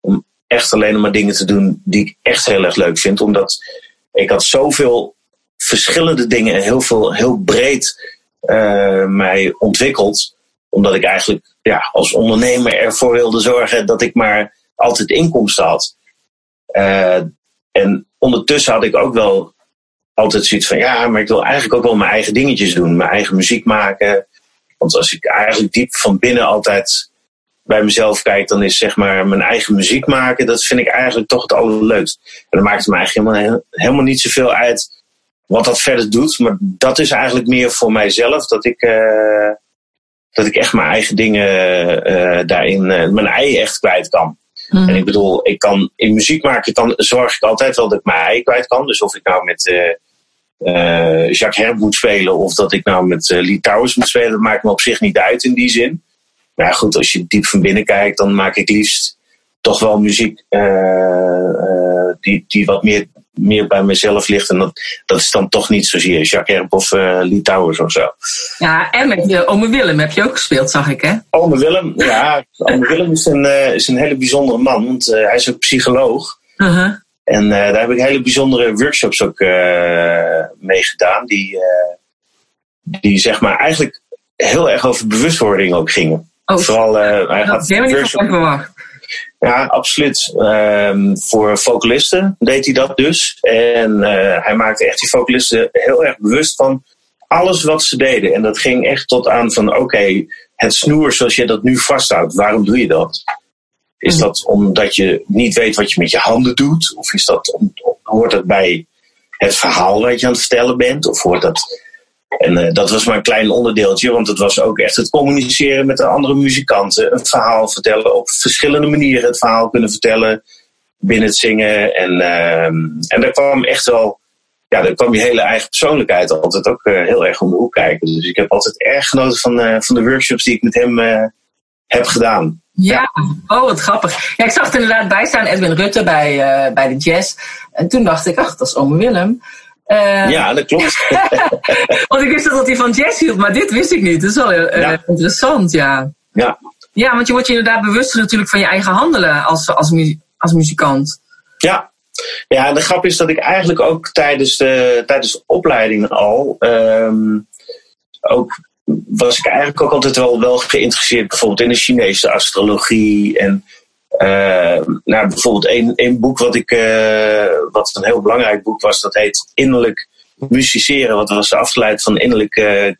om 0.00 0.24
echt 0.46 0.72
alleen 0.72 1.00
maar 1.00 1.12
dingen 1.12 1.34
te 1.34 1.44
doen 1.44 1.82
die 1.84 2.04
ik 2.04 2.16
echt 2.22 2.46
heel 2.46 2.64
erg 2.64 2.76
leuk 2.76 2.98
vind. 2.98 3.20
Omdat 3.20 3.58
ik 4.12 4.30
had 4.30 4.44
zoveel 4.44 5.14
verschillende 5.56 6.26
dingen 6.26 6.54
en 6.54 6.62
heel, 6.62 6.80
veel, 6.80 7.14
heel 7.14 7.36
breed 7.36 8.16
uh, 8.42 9.06
mij 9.06 9.54
ontwikkeld. 9.58 10.36
Omdat 10.68 10.94
ik 10.94 11.04
eigenlijk 11.04 11.54
ja, 11.62 11.88
als 11.92 12.12
ondernemer 12.12 12.78
ervoor 12.78 13.12
wilde 13.12 13.40
zorgen 13.40 13.86
dat 13.86 14.02
ik 14.02 14.14
maar 14.14 14.56
altijd 14.74 15.08
inkomsten 15.08 15.64
had. 15.64 15.96
Uh, 16.72 17.20
en 17.72 18.06
ondertussen 18.18 18.72
had 18.72 18.84
ik 18.84 18.96
ook 18.96 19.14
wel 19.14 19.54
altijd 20.16 20.46
zoiets 20.46 20.66
van 20.66 20.78
ja, 20.78 21.08
maar 21.08 21.20
ik 21.20 21.28
wil 21.28 21.44
eigenlijk 21.44 21.74
ook 21.74 21.82
wel 21.82 21.96
mijn 21.96 22.10
eigen 22.10 22.34
dingetjes 22.34 22.74
doen, 22.74 22.96
mijn 22.96 23.10
eigen 23.10 23.36
muziek 23.36 23.64
maken. 23.64 24.26
Want 24.78 24.96
als 24.96 25.12
ik 25.12 25.24
eigenlijk 25.24 25.72
diep 25.72 25.94
van 25.94 26.18
binnen 26.18 26.46
altijd 26.46 27.10
bij 27.62 27.82
mezelf 27.82 28.22
kijk, 28.22 28.48
dan 28.48 28.62
is 28.62 28.78
zeg 28.78 28.96
maar 28.96 29.26
mijn 29.26 29.40
eigen 29.40 29.74
muziek 29.74 30.06
maken, 30.06 30.46
dat 30.46 30.64
vind 30.64 30.80
ik 30.80 30.86
eigenlijk 30.86 31.28
toch 31.28 31.42
het 31.42 31.52
allerleukst. 31.52 32.20
En 32.24 32.58
dan 32.58 32.62
maakt 32.62 32.78
het 32.78 32.86
me 32.86 32.96
eigenlijk 32.96 33.28
helemaal, 33.28 33.62
helemaal 33.70 34.02
niet 34.02 34.20
zoveel 34.20 34.52
uit 34.52 35.04
wat 35.46 35.64
dat 35.64 35.80
verder 35.80 36.10
doet. 36.10 36.38
Maar 36.38 36.56
dat 36.60 36.98
is 36.98 37.10
eigenlijk 37.10 37.46
meer 37.46 37.70
voor 37.70 37.92
mijzelf, 37.92 38.46
dat 38.46 38.64
ik, 38.64 38.82
uh, 38.82 39.50
dat 40.30 40.46
ik 40.46 40.54
echt 40.54 40.72
mijn 40.72 40.88
eigen 40.88 41.16
dingen 41.16 41.48
uh, 42.10 42.46
daarin, 42.46 42.84
uh, 42.84 43.08
mijn 43.08 43.26
ei 43.26 43.58
echt 43.58 43.78
kwijt 43.78 44.08
kan. 44.08 44.38
Mm. 44.68 44.88
En 44.88 44.94
ik 44.94 45.04
bedoel, 45.04 45.48
ik 45.48 45.58
kan 45.58 45.90
in 45.96 46.14
muziek 46.14 46.42
maken, 46.42 46.74
dan 46.74 46.92
zorg 46.96 47.36
ik 47.36 47.42
altijd 47.42 47.76
wel 47.76 47.88
dat 47.88 47.98
ik 47.98 48.04
mijn 48.04 48.26
ei 48.26 48.42
kwijt 48.42 48.66
kan. 48.66 48.86
Dus 48.86 49.00
of 49.00 49.14
ik 49.14 49.26
nou 49.26 49.44
met 49.44 49.62
uh, 50.58 51.32
Jacques 51.32 51.66
Herb 51.66 51.78
moet 51.78 51.94
spelen 51.94 52.36
of 52.36 52.54
dat 52.54 52.72
ik 52.72 52.84
nou 52.84 53.06
met 53.06 53.28
uh, 53.28 53.42
Lee 53.42 53.60
Towers 53.60 53.94
moet 53.94 54.08
spelen, 54.08 54.30
dat 54.30 54.40
maakt 54.40 54.62
me 54.62 54.70
op 54.70 54.80
zich 54.80 55.00
niet 55.00 55.18
uit 55.18 55.44
in 55.44 55.54
die 55.54 55.68
zin. 55.68 56.02
Maar 56.54 56.74
goed, 56.74 56.96
als 56.96 57.12
je 57.12 57.24
diep 57.26 57.46
van 57.46 57.60
binnen 57.60 57.84
kijkt, 57.84 58.18
dan 58.18 58.34
maak 58.34 58.56
ik 58.56 58.68
liefst 58.68 59.18
toch 59.60 59.80
wel 59.80 60.00
muziek 60.00 60.44
uh, 60.50 62.12
die, 62.20 62.44
die 62.48 62.64
wat 62.64 62.82
meer, 62.82 63.06
meer 63.30 63.66
bij 63.66 63.82
mezelf 63.82 64.28
ligt. 64.28 64.50
En 64.50 64.58
dat, 64.58 64.80
dat 65.06 65.18
is 65.18 65.30
dan 65.30 65.48
toch 65.48 65.68
niet 65.68 65.86
zozeer 65.86 66.22
Jacques 66.22 66.56
Herb 66.56 66.72
of 66.72 66.90
Lee 66.90 67.42
Towers 67.42 67.80
of 67.80 67.92
zo. 67.92 68.12
Ja, 68.58 68.90
en 68.90 69.08
met 69.08 69.28
je 69.28 69.46
Ome 69.46 69.68
Willem 69.68 69.98
heb 69.98 70.10
je 70.10 70.24
ook 70.24 70.36
gespeeld, 70.36 70.70
zag 70.70 70.88
ik, 70.88 71.00
hè? 71.00 71.14
Ome 71.30 71.58
Willem, 71.58 71.92
ja. 71.96 72.44
Ome 72.56 72.86
Willem 72.86 73.12
is 73.12 73.26
een, 73.26 73.44
is 73.74 73.88
een 73.88 73.98
hele 73.98 74.16
bijzondere 74.16 74.58
man, 74.58 74.86
want 74.86 75.06
hij 75.06 75.34
is 75.34 75.50
ook 75.50 75.58
psycholoog. 75.58 76.38
-huh. 76.56 76.92
En 77.26 77.44
uh, 77.44 77.50
daar 77.50 77.80
heb 77.80 77.90
ik 77.90 78.00
hele 78.00 78.22
bijzondere 78.22 78.74
workshops 78.74 79.22
ook 79.22 79.40
uh, 79.40 80.44
mee 80.58 80.82
gedaan. 80.84 81.26
Die, 81.26 81.54
uh, 81.54 83.00
die 83.00 83.18
zeg 83.18 83.40
maar 83.40 83.56
eigenlijk 83.56 84.00
heel 84.36 84.70
erg 84.70 84.86
over 84.86 85.06
bewustwording 85.06 85.74
ook 85.74 85.90
gingen. 85.90 86.30
Oh, 86.44 86.58
Vooral, 86.58 86.94
hij 87.28 87.46
gaat 87.46 87.68
workshop... 87.68 88.74
Ja, 89.38 89.64
absoluut. 89.64 90.34
Um, 90.36 91.18
voor 91.18 91.58
vocalisten 91.58 92.36
deed 92.38 92.64
hij 92.64 92.74
dat 92.74 92.96
dus. 92.96 93.38
En 93.40 94.00
hij 94.42 94.54
maakte 94.56 94.86
echt 94.86 95.00
die 95.00 95.08
vocalisten 95.08 95.68
heel 95.72 96.04
erg 96.04 96.18
bewust 96.18 96.54
van 96.54 96.84
alles 97.26 97.62
wat 97.62 97.82
ze 97.82 97.96
deden. 97.96 98.34
En 98.34 98.42
dat 98.42 98.58
ging 98.58 98.86
echt 98.86 99.08
tot 99.08 99.28
aan 99.28 99.52
van 99.52 99.68
oké, 99.68 99.80
okay, 99.80 100.26
het 100.54 100.74
snoer 100.74 101.12
zoals 101.12 101.36
je 101.36 101.46
dat 101.46 101.62
nu 101.62 101.76
vasthoudt, 101.76 102.34
waarom 102.34 102.64
doe 102.64 102.78
je 102.78 102.86
dat? 102.86 103.24
Is 103.98 104.14
mm. 104.14 104.20
dat 104.20 104.46
omdat 104.46 104.94
je 104.94 105.22
niet 105.26 105.54
weet 105.54 105.76
wat 105.76 105.92
je 105.92 106.00
met 106.00 106.10
je 106.10 106.18
handen 106.18 106.54
doet? 106.54 106.94
Of 106.96 107.12
is 107.12 107.24
dat 107.24 107.54
om, 107.54 107.72
hoort 108.02 108.30
dat 108.30 108.44
bij 108.44 108.86
het 109.30 109.54
verhaal 109.54 110.00
wat 110.00 110.20
je 110.20 110.26
aan 110.26 110.32
het 110.32 110.40
vertellen 110.40 110.76
bent? 110.76 111.06
Of 111.06 111.22
hoort 111.22 111.42
dat 111.42 111.84
En 112.38 112.52
uh, 112.52 112.72
dat 112.72 112.90
was 112.90 113.04
maar 113.04 113.16
een 113.16 113.22
klein 113.22 113.50
onderdeeltje, 113.50 114.12
want 114.12 114.28
het 114.28 114.38
was 114.38 114.60
ook 114.60 114.78
echt 114.78 114.96
het 114.96 115.10
communiceren 115.10 115.86
met 115.86 115.96
de 115.96 116.06
andere 116.06 116.34
muzikanten. 116.34 117.12
Een 117.12 117.26
verhaal 117.26 117.68
vertellen 117.68 118.14
op 118.14 118.30
verschillende 118.30 118.86
manieren. 118.86 119.26
Het 119.26 119.38
verhaal 119.38 119.70
kunnen 119.70 119.90
vertellen 119.90 120.42
binnen 120.98 121.26
het 121.26 121.36
zingen. 121.36 121.94
En, 121.94 122.12
uh, 122.12 122.64
en 123.08 123.20
daar 123.20 123.30
kwam 123.30 123.64
echt 123.64 123.84
wel, 123.84 124.18
ja, 124.68 124.82
daar 124.82 124.94
kwam 124.94 125.14
je 125.14 125.20
hele 125.20 125.40
eigen 125.40 125.68
persoonlijkheid 125.68 126.30
altijd 126.30 126.66
ook 126.66 126.84
uh, 126.84 127.06
heel 127.06 127.26
erg 127.26 127.40
om 127.40 127.50
de 127.50 127.56
hoek 127.56 127.72
kijken. 127.72 128.14
Dus 128.14 128.28
ik 128.28 128.36
heb 128.36 128.52
altijd 128.52 128.82
erg 128.82 129.08
genoten 129.08 129.38
van, 129.38 129.60
uh, 129.60 129.76
van 129.78 129.94
de 129.94 130.02
workshops 130.02 130.44
die 130.44 130.54
ik 130.54 130.62
met 130.62 130.74
hem 130.74 130.98
heb 131.86 132.06
gedaan. 132.06 132.62
Ja, 132.78 133.12
oh 133.46 133.60
wat 133.60 133.80
grappig. 133.80 134.36
Ja, 134.36 134.44
ik 134.44 134.50
zag 134.50 134.68
er 134.68 134.80
inderdaad 134.80 135.08
bij 135.08 135.24
staan, 135.24 135.46
Edwin 135.46 135.72
Rutte 135.72 136.02
bij, 136.02 136.36
bij 136.74 136.88
de 136.88 136.96
jazz. 136.96 137.36
En 137.72 137.88
toen 137.88 138.04
dacht 138.04 138.26
ik, 138.26 138.38
ach, 138.38 138.56
dat 138.56 138.66
is 138.66 138.76
ome 138.76 138.96
Willem. 138.96 139.40
Uh, 139.86 140.30
ja, 140.30 140.54
dat 140.54 140.64
klopt. 140.64 141.06
want 142.08 142.22
ik 142.22 142.30
wist 142.30 142.50
dat 142.50 142.66
hij 142.66 142.76
van 142.76 142.90
jazz 142.90 143.20
hield, 143.20 143.36
maar 143.36 143.52
dit 143.52 143.70
wist 143.70 143.92
ik 143.92 144.02
niet. 144.02 144.20
Dat 144.20 144.30
is 144.30 144.36
wel 144.36 144.52
uh, 144.52 144.80
ja. 144.80 145.02
interessant, 145.06 145.72
ja. 145.72 146.10
ja. 146.32 146.58
Ja, 146.92 147.14
want 147.14 147.26
je 147.26 147.32
wordt 147.32 147.48
je 147.48 147.56
inderdaad 147.56 147.84
bewuster 147.84 148.20
natuurlijk 148.20 148.50
van 148.50 148.60
je 148.60 148.66
eigen 148.66 148.92
handelen 148.92 149.44
als, 149.44 149.74
als, 149.74 150.16
als 150.36 150.52
muzikant. 150.52 151.20
Ja. 151.56 151.92
Ja, 152.48 152.72
de 152.72 152.80
grap 152.80 153.04
is 153.04 153.16
dat 153.16 153.28
ik 153.28 153.38
eigenlijk 153.38 153.80
ook 153.80 154.08
tijdens 154.08 154.56
de, 154.56 155.02
tijdens 155.06 155.32
de 155.32 155.42
opleiding 155.46 156.08
al... 156.08 156.56
Um, 156.58 157.48
ook 158.20 158.58
was 159.06 159.38
ik 159.38 159.46
eigenlijk 159.46 159.80
ook 159.80 159.92
altijd 159.92 160.16
wel, 160.16 160.40
wel 160.40 160.58
geïnteresseerd 160.58 161.28
bijvoorbeeld 161.28 161.60
in 161.60 161.68
de 161.68 161.74
Chinese 161.74 162.30
astrologie 162.30 163.38
en 163.38 163.64
uh, 164.18 164.80
nou, 165.04 165.28
bijvoorbeeld 165.28 165.66
één, 165.66 165.94
één 165.94 166.20
boek 166.20 166.38
wat 166.38 166.54
ik, 166.54 166.70
uh, 166.70 167.46
wat 167.70 167.90
een 167.94 168.04
heel 168.04 168.22
belangrijk 168.22 168.62
boek 168.62 168.80
was, 168.80 169.00
dat 169.00 169.14
heet 169.14 169.50
Innerlijk 169.54 170.08
Musiceren. 170.34 171.16
Wat 171.16 171.28
was 171.28 171.52
afgeleid 171.52 172.02
van 172.02 172.18
innerlijk 172.18 172.56
uh, 172.56 172.92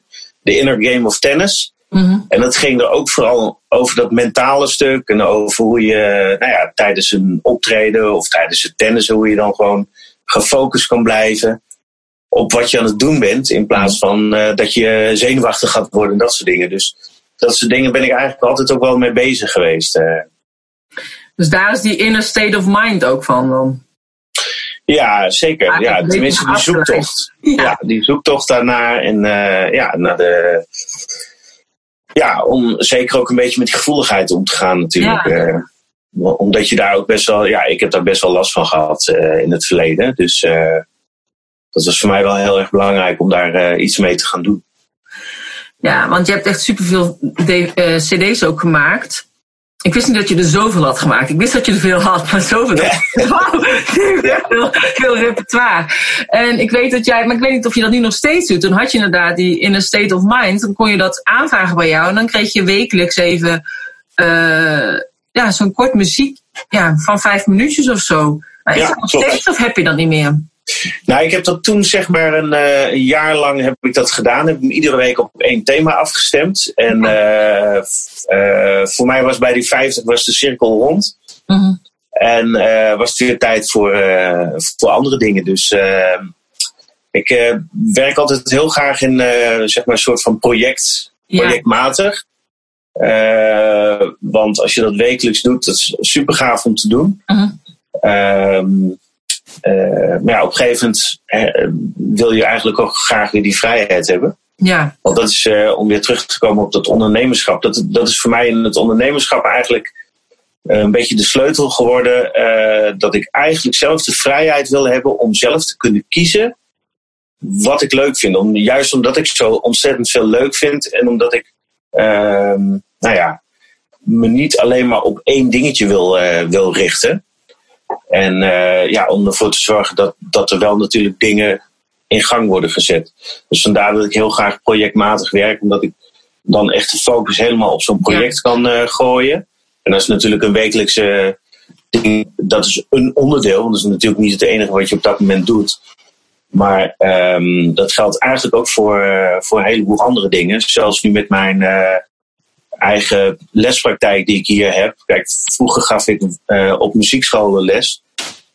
The 0.43 0.59
Inner 0.59 0.83
Game 0.85 1.07
of 1.07 1.19
Tennis. 1.19 1.75
Mm-hmm. 1.89 2.25
En 2.29 2.41
dat 2.41 2.57
ging 2.57 2.81
er 2.81 2.89
ook 2.91 3.11
vooral 3.11 3.61
over 3.69 3.97
dat 3.97 4.11
mentale 4.11 4.67
stuk 4.67 5.09
en 5.09 5.21
over 5.21 5.65
hoe 5.65 5.81
je 5.81 6.37
nou 6.39 6.53
ja, 6.53 6.73
tijdens 6.75 7.13
een 7.13 7.39
optreden 7.43 8.15
of 8.15 8.29
tijdens 8.29 8.63
het 8.63 8.79
tennis, 8.79 9.09
hoe 9.09 9.29
je 9.29 9.37
dan 9.37 9.55
gewoon 9.55 9.89
gefocust 10.25 10.87
kan 10.87 11.03
blijven 11.03 11.63
op 12.29 12.53
wat 12.53 12.71
je 12.71 12.79
aan 12.79 12.85
het 12.85 12.99
doen 12.99 13.19
bent, 13.19 13.51
in 13.51 13.67
plaats 13.67 13.99
van 13.99 14.31
dat 14.31 14.75
je 14.75 15.11
zenuwachtig 15.15 15.71
gaat 15.71 15.89
worden 15.91 16.13
en 16.13 16.19
dat 16.19 16.33
soort 16.33 16.49
dingen. 16.49 16.71
Dus 16.71 16.97
dat 17.37 17.57
soort 17.57 17.71
dingen 17.71 17.93
ben 17.93 18.05
ik 18.05 18.11
eigenlijk 18.11 18.43
altijd 18.43 18.73
ook 18.73 18.83
wel 18.83 18.97
mee 18.97 19.13
bezig 19.13 19.51
geweest. 19.51 20.01
Dus 21.37 21.49
daar 21.49 21.73
is 21.73 21.81
die 21.81 21.97
inner 21.97 22.23
state 22.23 22.57
of 22.57 22.65
mind 22.67 23.05
ook 23.05 23.25
van 23.25 23.49
dan. 23.51 23.85
Ja, 24.87 25.31
zeker. 25.31 25.71
Ah, 25.71 25.81
ja, 25.81 26.07
tenminste, 26.07 26.47
die 26.47 26.59
zoektocht. 26.59 27.33
Ja. 27.41 27.63
ja. 27.63 27.79
die 27.81 28.03
zoektocht 28.03 28.49
daarnaar. 28.49 28.99
En 28.99 29.25
uh, 29.25 29.73
ja, 29.73 29.97
naar 29.97 30.17
de. 30.17 30.67
Ja, 32.13 32.45
om 32.45 32.75
zeker 32.83 33.19
ook 33.19 33.31
een 33.31 33.37
beetje 33.37 33.59
met 33.59 33.67
die 33.67 33.77
gevoeligheid 33.77 34.31
om 34.31 34.45
te 34.45 34.57
gaan, 34.57 34.81
natuurlijk. 34.81 35.29
Ja. 35.29 35.47
Uh, 35.47 36.41
omdat 36.41 36.69
je 36.69 36.77
daar 36.77 36.95
ook 36.95 37.07
best 37.07 37.27
wel. 37.27 37.47
Ja, 37.47 37.65
ik 37.65 37.81
heb 37.81 37.91
daar 37.91 38.03
best 38.03 38.23
wel 38.23 38.33
last 38.33 38.53
van 38.53 38.67
gehad 38.67 39.07
uh, 39.07 39.41
in 39.41 39.53
het 39.53 39.67
verleden. 39.67 40.15
Dus 40.15 40.47
dat 41.71 41.85
was 41.85 42.01
voor 42.01 42.11
mij 42.11 42.23
wel 42.23 42.37
heel 42.37 42.59
erg 42.59 42.71
belangrijk 42.71 43.21
om 43.21 43.29
daar 43.29 43.79
iets 43.79 43.99
mee 43.99 44.15
te 44.15 44.27
gaan 44.27 44.43
doen. 44.43 44.65
Ja, 45.79 46.09
want 46.09 46.27
je 46.27 46.33
hebt 46.33 46.47
echt 46.47 46.61
superveel 46.61 47.19
CD's 47.97 48.43
ook 48.43 48.61
gemaakt. 48.61 49.29
Ik 49.83 49.95
wist 49.95 50.07
niet 50.07 50.17
dat 50.17 50.29
je 50.29 50.37
er 50.37 50.45
zoveel 50.45 50.85
had 50.85 50.99
gemaakt. 50.99 51.31
Ik 51.31 51.37
wist 51.37 51.53
dat 51.53 51.67
je 51.67 51.73
er 51.73 51.79
veel 51.79 52.01
had, 52.01 52.33
maar 52.33 52.41
zoveel. 52.41 52.77
Ja. 52.77 53.01
Wow, 53.13 53.65
veel, 54.49 54.71
veel 54.73 55.19
repertoire. 55.19 55.87
En 56.27 56.59
ik 56.59 56.71
weet 56.71 56.91
dat 56.91 57.07
jij, 57.07 57.27
maar 57.27 57.37
ik 57.37 57.43
weet 57.43 57.53
niet 57.53 57.67
of 57.67 57.75
je 57.75 57.81
dat 57.81 57.91
nu 57.91 57.99
nog 57.99 58.13
steeds 58.13 58.49
doet. 58.49 58.61
Toen 58.61 58.73
had 58.73 58.93
je 58.93 58.99
inderdaad 58.99 59.37
die 59.37 59.59
in 59.61 59.75
een 59.75 59.83
state 59.83 60.15
of 60.15 60.23
mind. 60.25 60.61
Dan 60.61 60.73
kon 60.73 60.91
je 60.91 60.97
dat 60.97 61.21
aanvragen 61.25 61.77
bij 61.77 61.89
jou. 61.89 62.09
En 62.09 62.15
dan 62.15 62.27
kreeg 62.27 62.53
je 62.53 62.65
wekelijks 62.65 63.17
even 63.17 63.63
uh, 64.17 64.95
ja, 65.33 65.51
zo'n 65.51 65.73
kort 65.73 65.95
muziek 65.95 66.39
ja, 66.69 66.97
van 66.97 67.21
vijf 67.21 67.47
minuutjes 67.47 67.91
of 67.91 67.99
zo. 67.99 68.39
Maar 68.63 68.75
is 68.75 68.81
ja, 68.81 68.89
dat 68.89 68.97
nog 68.97 69.09
steeds 69.09 69.49
of 69.49 69.57
heb 69.57 69.77
je 69.77 69.85
dat 69.85 69.97
niet 69.97 70.09
meer? 70.09 70.41
Nou, 71.05 71.25
ik 71.25 71.31
heb 71.31 71.45
dat 71.45 71.63
toen 71.63 71.85
zeg 71.85 72.09
maar 72.09 72.35
een, 72.35 72.53
uh, 72.53 72.93
een, 72.93 73.03
jaar 73.03 73.37
lang 73.37 73.61
heb 73.61 73.77
ik 73.81 73.95
dat 73.95 74.13
gedaan. 74.13 74.47
Heb 74.47 74.57
ik 74.57 74.63
me 74.63 74.73
iedere 74.73 74.97
week 74.97 75.19
op 75.19 75.31
één 75.37 75.65
thema 75.65 75.93
afgestemd. 75.93 76.73
En 76.75 77.05
uh, 77.05 77.83
uh, 78.29 78.87
voor 78.87 79.07
mij 79.07 79.23
was 79.23 79.39
bij 79.39 79.53
die 79.53 79.67
50 79.67 80.05
was 80.05 80.25
de 80.25 80.33
cirkel 80.33 80.79
rond. 80.79 81.19
Mm-hmm. 81.47 81.81
En 82.11 82.51
was 82.99 83.09
het 83.09 83.19
weer 83.19 83.39
tijd 83.39 83.71
voor, 83.71 83.91
voor 84.77 84.89
andere 84.89 85.19
dingen. 85.19 85.45
Dus 85.45 85.75
ik 87.11 87.57
werk 87.93 88.17
altijd 88.17 88.51
heel 88.51 88.69
graag 88.69 89.01
in 89.01 89.19
zeg 89.69 89.85
maar 89.85 89.95
een 89.95 89.99
soort 90.01 90.23
van 90.23 90.39
project, 90.39 91.13
projectmatig. 91.27 92.25
want 94.21 94.61
als 94.61 94.75
je 94.75 94.81
dat 94.81 94.95
wekelijks 94.95 95.43
doet, 95.43 95.65
dat 95.65 95.75
is 95.75 95.97
super 96.01 96.35
gaaf 96.35 96.65
om 96.65 96.75
te 96.75 96.89
doen. 96.89 97.23
Mm-hmm. 97.27 97.61
Uh, 98.01 98.63
maar 99.63 100.35
ja, 100.35 100.43
op 100.43 100.49
een 100.49 100.57
gegeven 100.57 100.87
moment 100.87 101.21
uh, 101.27 101.69
wil 102.17 102.33
je 102.33 102.45
eigenlijk 102.45 102.79
ook 102.79 102.97
graag 102.97 103.31
weer 103.31 103.43
die 103.43 103.59
vrijheid 103.59 104.07
hebben. 104.09 104.39
Ja. 104.55 104.97
Want 105.03 105.17
dat 105.17 105.29
is 105.29 105.45
uh, 105.45 105.79
om 105.79 105.89
weer 105.89 106.01
terug 106.01 106.27
te 106.27 106.39
komen 106.39 106.65
op 106.65 106.73
dat 106.73 106.87
ondernemerschap. 106.87 107.63
Dat, 107.63 107.83
dat 107.87 108.09
is 108.09 108.21
voor 108.21 108.31
mij 108.31 108.49
in 108.49 108.65
het 108.65 108.77
ondernemerschap 108.77 109.45
eigenlijk 109.45 110.05
een 110.63 110.91
beetje 110.91 111.17
de 111.17 111.25
sleutel 111.25 111.71
geworden. 111.71 112.31
dat 112.99 113.15
ik 113.15 113.29
eigenlijk 113.31 113.77
zelf 113.77 114.03
de 114.03 114.13
vrijheid 114.13 114.69
wil 114.69 114.89
hebben 114.89 115.19
om 115.19 115.35
zelf 115.35 115.65
te 115.65 115.77
kunnen 115.77 116.05
kiezen 116.09 116.57
wat 117.39 117.83
ik 117.83 117.93
leuk 117.93 118.19
vind. 118.19 118.37
Om, 118.37 118.57
juist 118.57 118.93
omdat 118.93 119.17
ik 119.17 119.27
zo 119.27 119.51
ontzettend 119.51 120.11
veel 120.11 120.27
leuk 120.27 120.55
vind 120.55 120.93
en 120.93 121.09
omdat 121.09 121.35
ik, 121.35 121.53
ehm, 121.91 122.69
nou 122.99 123.15
ja, 123.15 123.43
me 123.99 124.29
niet 124.29 124.59
alleen 124.59 124.89
maar 124.89 125.03
op 125.03 125.21
één 125.23 125.51
dingetje 125.51 125.87
wil, 125.87 126.19
wil 126.49 126.75
richten. 126.75 127.26
En 128.09 128.43
uh, 128.43 128.91
ja, 128.91 129.07
om 129.07 129.27
ervoor 129.27 129.51
te 129.51 129.61
zorgen 129.61 129.97
dat, 129.97 130.15
dat 130.19 130.51
er 130.51 130.59
wel 130.59 130.77
natuurlijk 130.77 131.21
dingen 131.21 131.63
in 132.07 132.23
gang 132.23 132.49
worden 132.49 132.71
gezet. 132.71 133.13
Dus 133.49 133.63
vandaar 133.63 133.93
dat 133.93 134.05
ik 134.05 134.13
heel 134.13 134.31
graag 134.31 134.63
projectmatig 134.63 135.31
werk, 135.31 135.63
omdat 135.63 135.83
ik 135.83 135.93
dan 136.43 136.71
echt 136.73 136.91
de 136.91 136.99
focus 136.99 137.39
helemaal 137.39 137.73
op 137.73 137.83
zo'n 137.83 138.01
project 138.01 138.41
kan 138.41 138.67
uh, 138.67 138.83
gooien. 138.85 139.47
En 139.83 139.93
dat 139.93 140.01
is 140.01 140.07
natuurlijk 140.07 140.43
een 140.43 140.53
wekelijkse 140.53 141.39
ding, 141.91 142.33
dat 142.37 142.65
is 142.65 142.85
een 142.91 143.11
onderdeel, 143.15 143.61
want 143.61 143.73
dat 143.73 143.83
is 143.83 143.89
natuurlijk 143.91 144.23
niet 144.23 144.33
het 144.33 144.43
enige 144.43 144.73
wat 144.73 144.89
je 144.89 144.97
op 144.97 145.03
dat 145.03 145.21
moment 145.21 145.47
doet. 145.47 145.81
Maar 146.47 146.95
um, 146.99 147.75
dat 147.75 147.93
geldt 147.93 148.21
eigenlijk 148.21 148.55
ook 148.55 148.69
voor, 148.69 149.05
uh, 149.05 149.37
voor 149.39 149.59
een 149.59 149.65
heleboel 149.65 150.01
andere 150.01 150.29
dingen. 150.29 150.61
Zelfs 150.61 151.03
nu 151.03 151.11
met 151.11 151.29
mijn 151.29 151.63
eigen 152.79 153.39
lespraktijk 153.51 154.27
die 154.27 154.37
ik 154.37 154.47
hier 154.47 154.73
heb. 154.73 155.03
Kijk, 155.05 155.29
vroeger 155.29 155.83
gaf 155.83 156.07
ik 156.07 156.23
uh, 156.47 156.75
op 156.79 156.95
muziekscholen 156.95 157.65
les. 157.65 158.03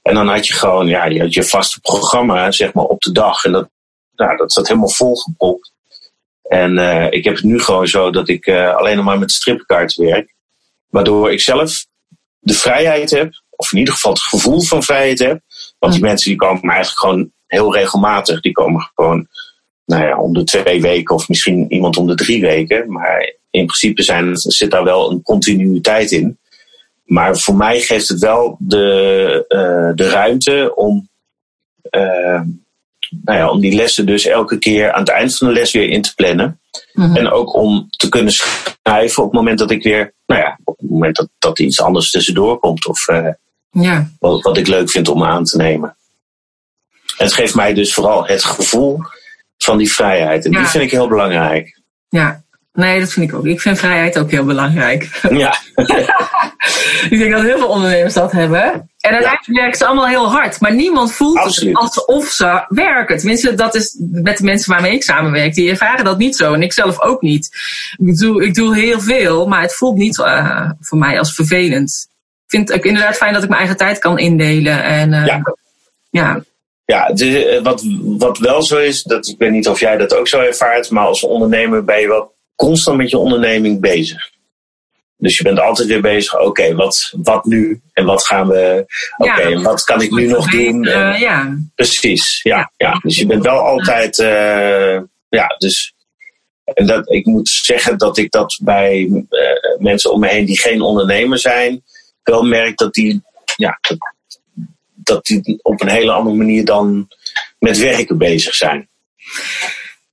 En 0.02 0.14
dan 0.14 0.28
had 0.28 0.48
je 0.48 0.54
gewoon, 0.54 0.88
ja, 0.88 1.06
je 1.06 1.20
had 1.20 1.34
je 1.34 1.44
vaste 1.44 1.80
programma, 1.80 2.52
zeg 2.52 2.74
maar, 2.74 2.84
op 2.84 3.02
de 3.02 3.12
dag. 3.12 3.44
En 3.44 3.52
dat, 3.52 3.70
nou, 4.16 4.38
dat 4.38 4.54
zat 4.54 4.68
helemaal 4.68 4.90
volgepropt. 4.90 5.72
En 6.44 6.78
uh, 6.78 7.12
ik 7.12 7.24
heb 7.24 7.36
het 7.36 7.44
nu 7.44 7.60
gewoon 7.60 7.88
zo 7.88 8.12
dat 8.12 8.30
ik 8.30 8.48
uh, 8.48 8.76
alleen 8.76 8.96
nog 8.96 9.06
maar 9.06 9.20
met 9.20 9.32
stripkaart 9.32 9.96
werk. 9.96 10.34
Waardoor 10.90 11.32
ik 11.32 11.42
zelf 11.42 11.86
de 12.40 12.54
vrijheid 12.54 13.10
heb, 13.10 13.42
of 13.50 13.72
in 13.72 13.78
ieder 13.78 13.94
geval 13.94 14.12
het 14.12 14.22
gevoel 14.22 14.62
van 14.62 14.84
vrijheid 14.84 15.20
heb. 15.20 15.40
Want 15.80 15.94
die 15.94 16.02
mensen 16.02 16.30
die 16.30 16.40
komen 16.40 16.70
eigenlijk 16.70 17.00
gewoon 17.00 17.32
heel 17.48 17.74
regelmatig. 17.74 18.42
Die 18.42 18.52
komen 18.52 18.92
gewoon, 18.96 19.28
nou 19.86 20.04
ja, 20.04 20.20
om 20.20 20.34
de 20.34 20.44
twee 20.44 20.82
weken 20.82 21.16
of 21.16 21.28
misschien 21.28 21.72
iemand 21.72 21.98
om 21.98 22.08
de 22.08 22.16
drie 22.16 22.42
weken. 22.42 22.92
Maar 22.92 23.34
in 23.52 23.66
principe 23.66 24.04
zijn, 24.04 24.38
zit 24.38 24.72
daar 24.72 24.84
wel 24.84 25.12
een 25.12 25.22
continuïteit 25.22 26.12
in. 26.12 26.40
Maar 27.04 27.38
voor 27.38 27.56
mij 27.56 27.80
geeft 27.80 28.08
het 28.08 28.20
wel 28.20 28.56
de, 28.60 29.46
uh, 29.50 29.96
de 29.96 30.10
ruimte 30.10 30.72
om, 30.76 31.10
uh, 31.92 32.42
nou 33.10 33.38
ja, 33.38 33.50
om 33.50 33.60
die 33.60 33.76
lessen 33.76 34.06
dus 34.06 34.26
elke 34.26 34.58
keer 34.58 34.92
aan 34.92 35.00
het 35.00 35.10
eind 35.10 35.38
van 35.38 35.48
de 35.48 35.54
les 35.54 35.72
weer 35.72 35.90
in 35.90 36.02
te 36.02 36.16
plannen. 36.16 36.60
Mm-hmm. 36.94 37.16
En 37.16 37.32
ook 37.32 37.54
om 37.56 37.88
te 37.90 38.10
kunnen 38.10 38.34
schrijven 38.34 39.24
op 39.24 39.30
het 39.30 39.40
moment 39.40 39.60
dat 39.60 39.72
ik 39.72 39.84
weer, 39.84 40.14
nou 40.26 40.42
ja, 40.42 40.60
op 40.64 40.78
het 40.78 40.90
moment 40.90 41.16
dat, 41.16 41.30
dat 41.40 41.60
iets 41.60 41.82
anders 41.82 42.12
tussendoor 42.12 42.60
komt. 42.60 42.88
Of 42.88 43.08
uh, 43.08 43.28
ja. 43.72 44.10
wat, 44.20 44.42
wat 44.42 44.58
ik 44.58 44.68
leuk 44.68 44.90
vind 44.90 45.08
om 45.08 45.24
aan 45.24 45.44
te 45.44 45.58
nemen. 45.58 45.96
En 47.18 47.26
het 47.26 47.34
geeft 47.34 47.56
mij 47.56 47.74
dus 47.74 47.94
vooral 47.94 48.28
het 48.28 48.44
gevoel 48.44 49.00
van 49.58 49.78
die 49.78 49.94
vrijheid. 49.94 50.46
En 50.46 50.52
Ja. 50.52 50.60
die 50.60 50.68
vind 50.68 50.84
ik 50.84 50.92
heel 50.92 51.08
belangrijk. 51.08 51.80
Ja, 52.10 52.44
nee, 52.74 53.00
dat 53.00 53.12
vind 53.12 53.30
ik 53.30 53.38
ook. 53.38 53.46
Ik 53.46 53.62
vind 53.62 53.80
vrijheid 53.80 54.20
ook 54.20 54.32
heel 54.32 54.46
belangrijk. 54.46 55.20
Ja, 55.30 55.56
ik 57.10 57.18
denk 57.18 57.32
dat 57.32 57.42
heel 57.42 57.58
veel 57.58 57.68
ondernemers 57.68 58.14
dat 58.14 58.32
hebben. 58.32 58.90
En 59.00 59.12
uiteindelijk 59.12 59.60
werken 59.60 59.78
ze 59.78 59.86
allemaal 59.86 60.08
heel 60.08 60.32
hard. 60.32 60.60
Maar 60.60 60.76
niemand 60.76 61.14
voelt 61.14 61.38
Absoluut. 61.38 61.80
het 61.80 61.82
alsof 61.82 62.28
ze 62.28 62.66
werken. 62.68 63.18
Tenminste, 63.18 63.54
dat 63.54 63.76
is 63.76 63.98
met 64.00 64.38
de 64.38 64.44
mensen 64.44 64.72
waarmee 64.72 64.94
ik 64.94 65.04
samenwerk. 65.04 65.54
Die 65.54 65.70
ervaren 65.70 66.06
dat 66.06 66.18
niet 66.18 66.36
zo. 66.36 66.54
En 66.54 66.62
ik 66.62 66.74
zelf 66.74 67.02
ook 67.02 67.22
niet. 67.22 67.50
Ik 67.98 68.18
doe, 68.18 68.44
ik 68.46 68.54
doe 68.54 68.76
heel 68.76 69.00
veel, 69.00 69.48
maar 69.48 69.62
het 69.62 69.76
voelt 69.76 69.98
niet 69.98 70.20
eh, 70.20 70.70
voor 70.80 70.98
mij 70.98 71.20
als 71.20 71.34
vervelend. 71.34 72.08
Ik 72.46 72.50
vind 72.58 72.68
het 72.68 72.78
ook 72.78 72.86
inderdaad 72.86 73.18
fijn 73.18 73.34
dat 73.34 73.44
ik 73.44 73.50
mijn 73.50 73.62
eigen 73.62 73.78
tijd 73.80 74.00
kan 74.00 74.20
indelen. 74.20 74.84
En 74.84 75.14
eh, 75.14 75.26
Ja. 75.26 75.42
ja, 76.10 76.44
ja, 76.86 77.14
de, 77.14 77.60
wat, 77.64 77.84
wat 78.02 78.38
wel 78.38 78.64
zo 78.64 78.78
is, 78.78 79.04
dat, 79.04 79.28
ik 79.28 79.36
weet 79.38 79.52
niet 79.52 79.68
of 79.68 79.80
jij 79.80 79.98
dat 79.98 80.16
ook 80.16 80.28
zo 80.28 80.40
ervaart, 80.40 80.90
maar 80.90 81.06
als 81.06 81.24
ondernemer 81.24 81.84
ben 81.84 82.00
je 82.00 82.08
wel 82.08 82.31
constant 82.56 82.98
met 82.98 83.10
je 83.10 83.18
onderneming 83.18 83.80
bezig. 83.80 84.30
Dus 85.18 85.38
je 85.38 85.44
bent 85.44 85.60
altijd 85.60 85.88
weer 85.88 86.02
bezig, 86.02 86.40
oké, 86.40 86.76
wat, 86.76 87.14
wat 87.22 87.46
nu? 87.46 87.82
En 87.94 88.06
wat 88.06 88.26
gaan 88.26 88.48
we, 88.48 88.86
oké, 89.18 89.62
wat 89.62 89.84
kan 89.84 90.02
ik 90.02 90.12
nu 90.12 90.28
nog 90.28 90.50
doen? 90.50 90.84
Uh, 90.86 91.20
ja. 91.20 91.58
Precies, 91.76 92.40
ja, 92.44 92.72
ja. 92.78 93.00
Dus 93.02 93.18
je 93.18 93.26
bent 93.26 93.44
wel 93.44 93.60
altijd, 93.60 94.18
uh, 94.18 95.02
ja, 95.30 95.48
dus. 95.58 95.94
En 96.64 96.86
dat, 96.86 97.12
ik 97.12 97.26
moet 97.26 97.50
zeggen 97.50 97.98
dat 97.98 98.18
ik 98.18 98.32
dat 98.32 98.60
bij 98.64 99.00
uh, 99.00 99.26
mensen 99.78 100.12
om 100.12 100.20
me 100.20 100.28
heen 100.28 100.46
die 100.46 100.60
geen 100.60 100.82
ondernemer 100.82 101.40
zijn, 101.40 101.84
wel 102.24 102.44
merk 102.44 102.78
dat 102.78 102.94
die, 102.94 103.22
ja, 103.56 103.80
dat, 103.82 103.98
dat 104.94 105.26
die 105.26 105.60
op 105.62 105.82
een 105.82 105.90
hele 105.90 106.12
andere 106.12 106.36
manier 106.36 106.66
dan 106.66 107.08
met 107.60 107.78
werken 107.78 108.18
bezig 108.18 108.56
zijn. 108.56 108.90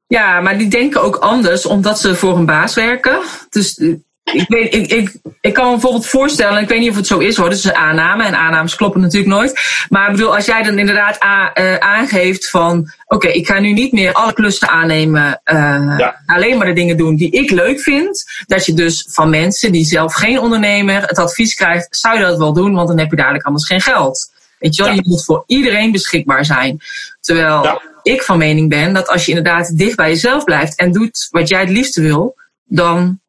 Ja, 0.09 0.41
maar 0.41 0.59
die 0.59 0.69
denken 0.69 1.03
ook 1.03 1.17
anders 1.17 1.67
omdat 1.67 2.01
ze 2.01 2.15
voor 2.15 2.37
een 2.37 2.47
baas 2.47 2.75
werken. 2.75 3.19
Dus 3.51 3.81
ik, 4.33 4.49
weet, 4.49 4.75
ik, 4.75 4.87
ik, 4.93 5.15
ik 5.41 5.55
kan 5.55 5.65
me 5.65 5.71
bijvoorbeeld 5.71 6.07
voorstellen, 6.07 6.63
ik 6.63 6.69
weet 6.69 6.81
niet 6.81 6.91
of 6.91 6.97
het 6.97 7.07
zo 7.07 7.19
is 7.19 7.37
hoor, 7.37 7.49
dat 7.49 7.59
is 7.59 7.65
een 7.65 7.75
aanname 7.75 8.25
en 8.25 8.37
aannames 8.37 8.75
kloppen 8.75 9.01
natuurlijk 9.01 9.33
nooit. 9.33 9.61
Maar 9.89 10.07
ik 10.07 10.17
bedoel, 10.17 10.35
als 10.35 10.47
jij 10.47 10.63
dan 10.63 10.79
inderdaad 10.79 11.23
a, 11.23 11.61
uh, 11.61 11.77
aangeeft 11.77 12.51
van, 12.51 12.93
oké, 13.07 13.29
ik 13.29 13.47
ga 13.47 13.59
nu 13.59 13.73
niet 13.73 13.93
meer 13.93 14.13
alle 14.13 14.33
klussen 14.33 14.69
aannemen, 14.69 15.41
uh, 15.45 15.95
ja. 15.99 16.23
alleen 16.27 16.59
maar 16.59 16.67
de 16.67 16.73
dingen 16.73 16.97
doen 16.97 17.17
die 17.17 17.31
ik 17.31 17.51
leuk 17.51 17.81
vind. 17.81 18.25
Dat 18.47 18.67
je 18.67 18.75
dus 18.75 19.07
van 19.11 19.31
mensen 19.31 19.73
die 19.73 19.85
zelf 19.85 20.15
geen 20.15 20.41
ondernemer 20.41 21.03
het 21.03 21.19
advies 21.19 21.55
krijgt, 21.55 21.97
zou 21.97 22.19
je 22.19 22.25
dat 22.25 22.39
wel 22.39 22.53
doen, 22.53 22.75
want 22.75 22.89
dan 22.89 22.99
heb 22.99 23.11
je 23.11 23.17
dadelijk 23.17 23.45
anders 23.45 23.67
geen 23.67 23.81
geld. 23.81 24.37
Weet 24.59 24.77
je 24.77 24.83
wel, 24.83 24.91
ja. 24.93 25.01
je 25.03 25.09
moet 25.09 25.25
voor 25.25 25.45
iedereen 25.47 25.93
beschikbaar 25.93 26.45
zijn. 26.45 26.81
Terwijl 27.21 27.63
ja. 27.63 27.81
Ik 28.09 28.23
van 28.23 28.39
mening 28.39 28.69
ben 28.69 28.93
dat 28.93 29.09
als 29.09 29.25
je 29.25 29.33
inderdaad 29.33 29.77
dicht 29.79 29.97
bij 29.97 30.09
jezelf 30.09 30.45
blijft 30.45 30.77
en 30.77 30.93
doet 30.93 31.29
wat 31.31 31.49
jij 31.49 31.61
het 31.61 31.71
liefste 31.71 32.01
wil, 32.01 32.35
dan 32.65 33.21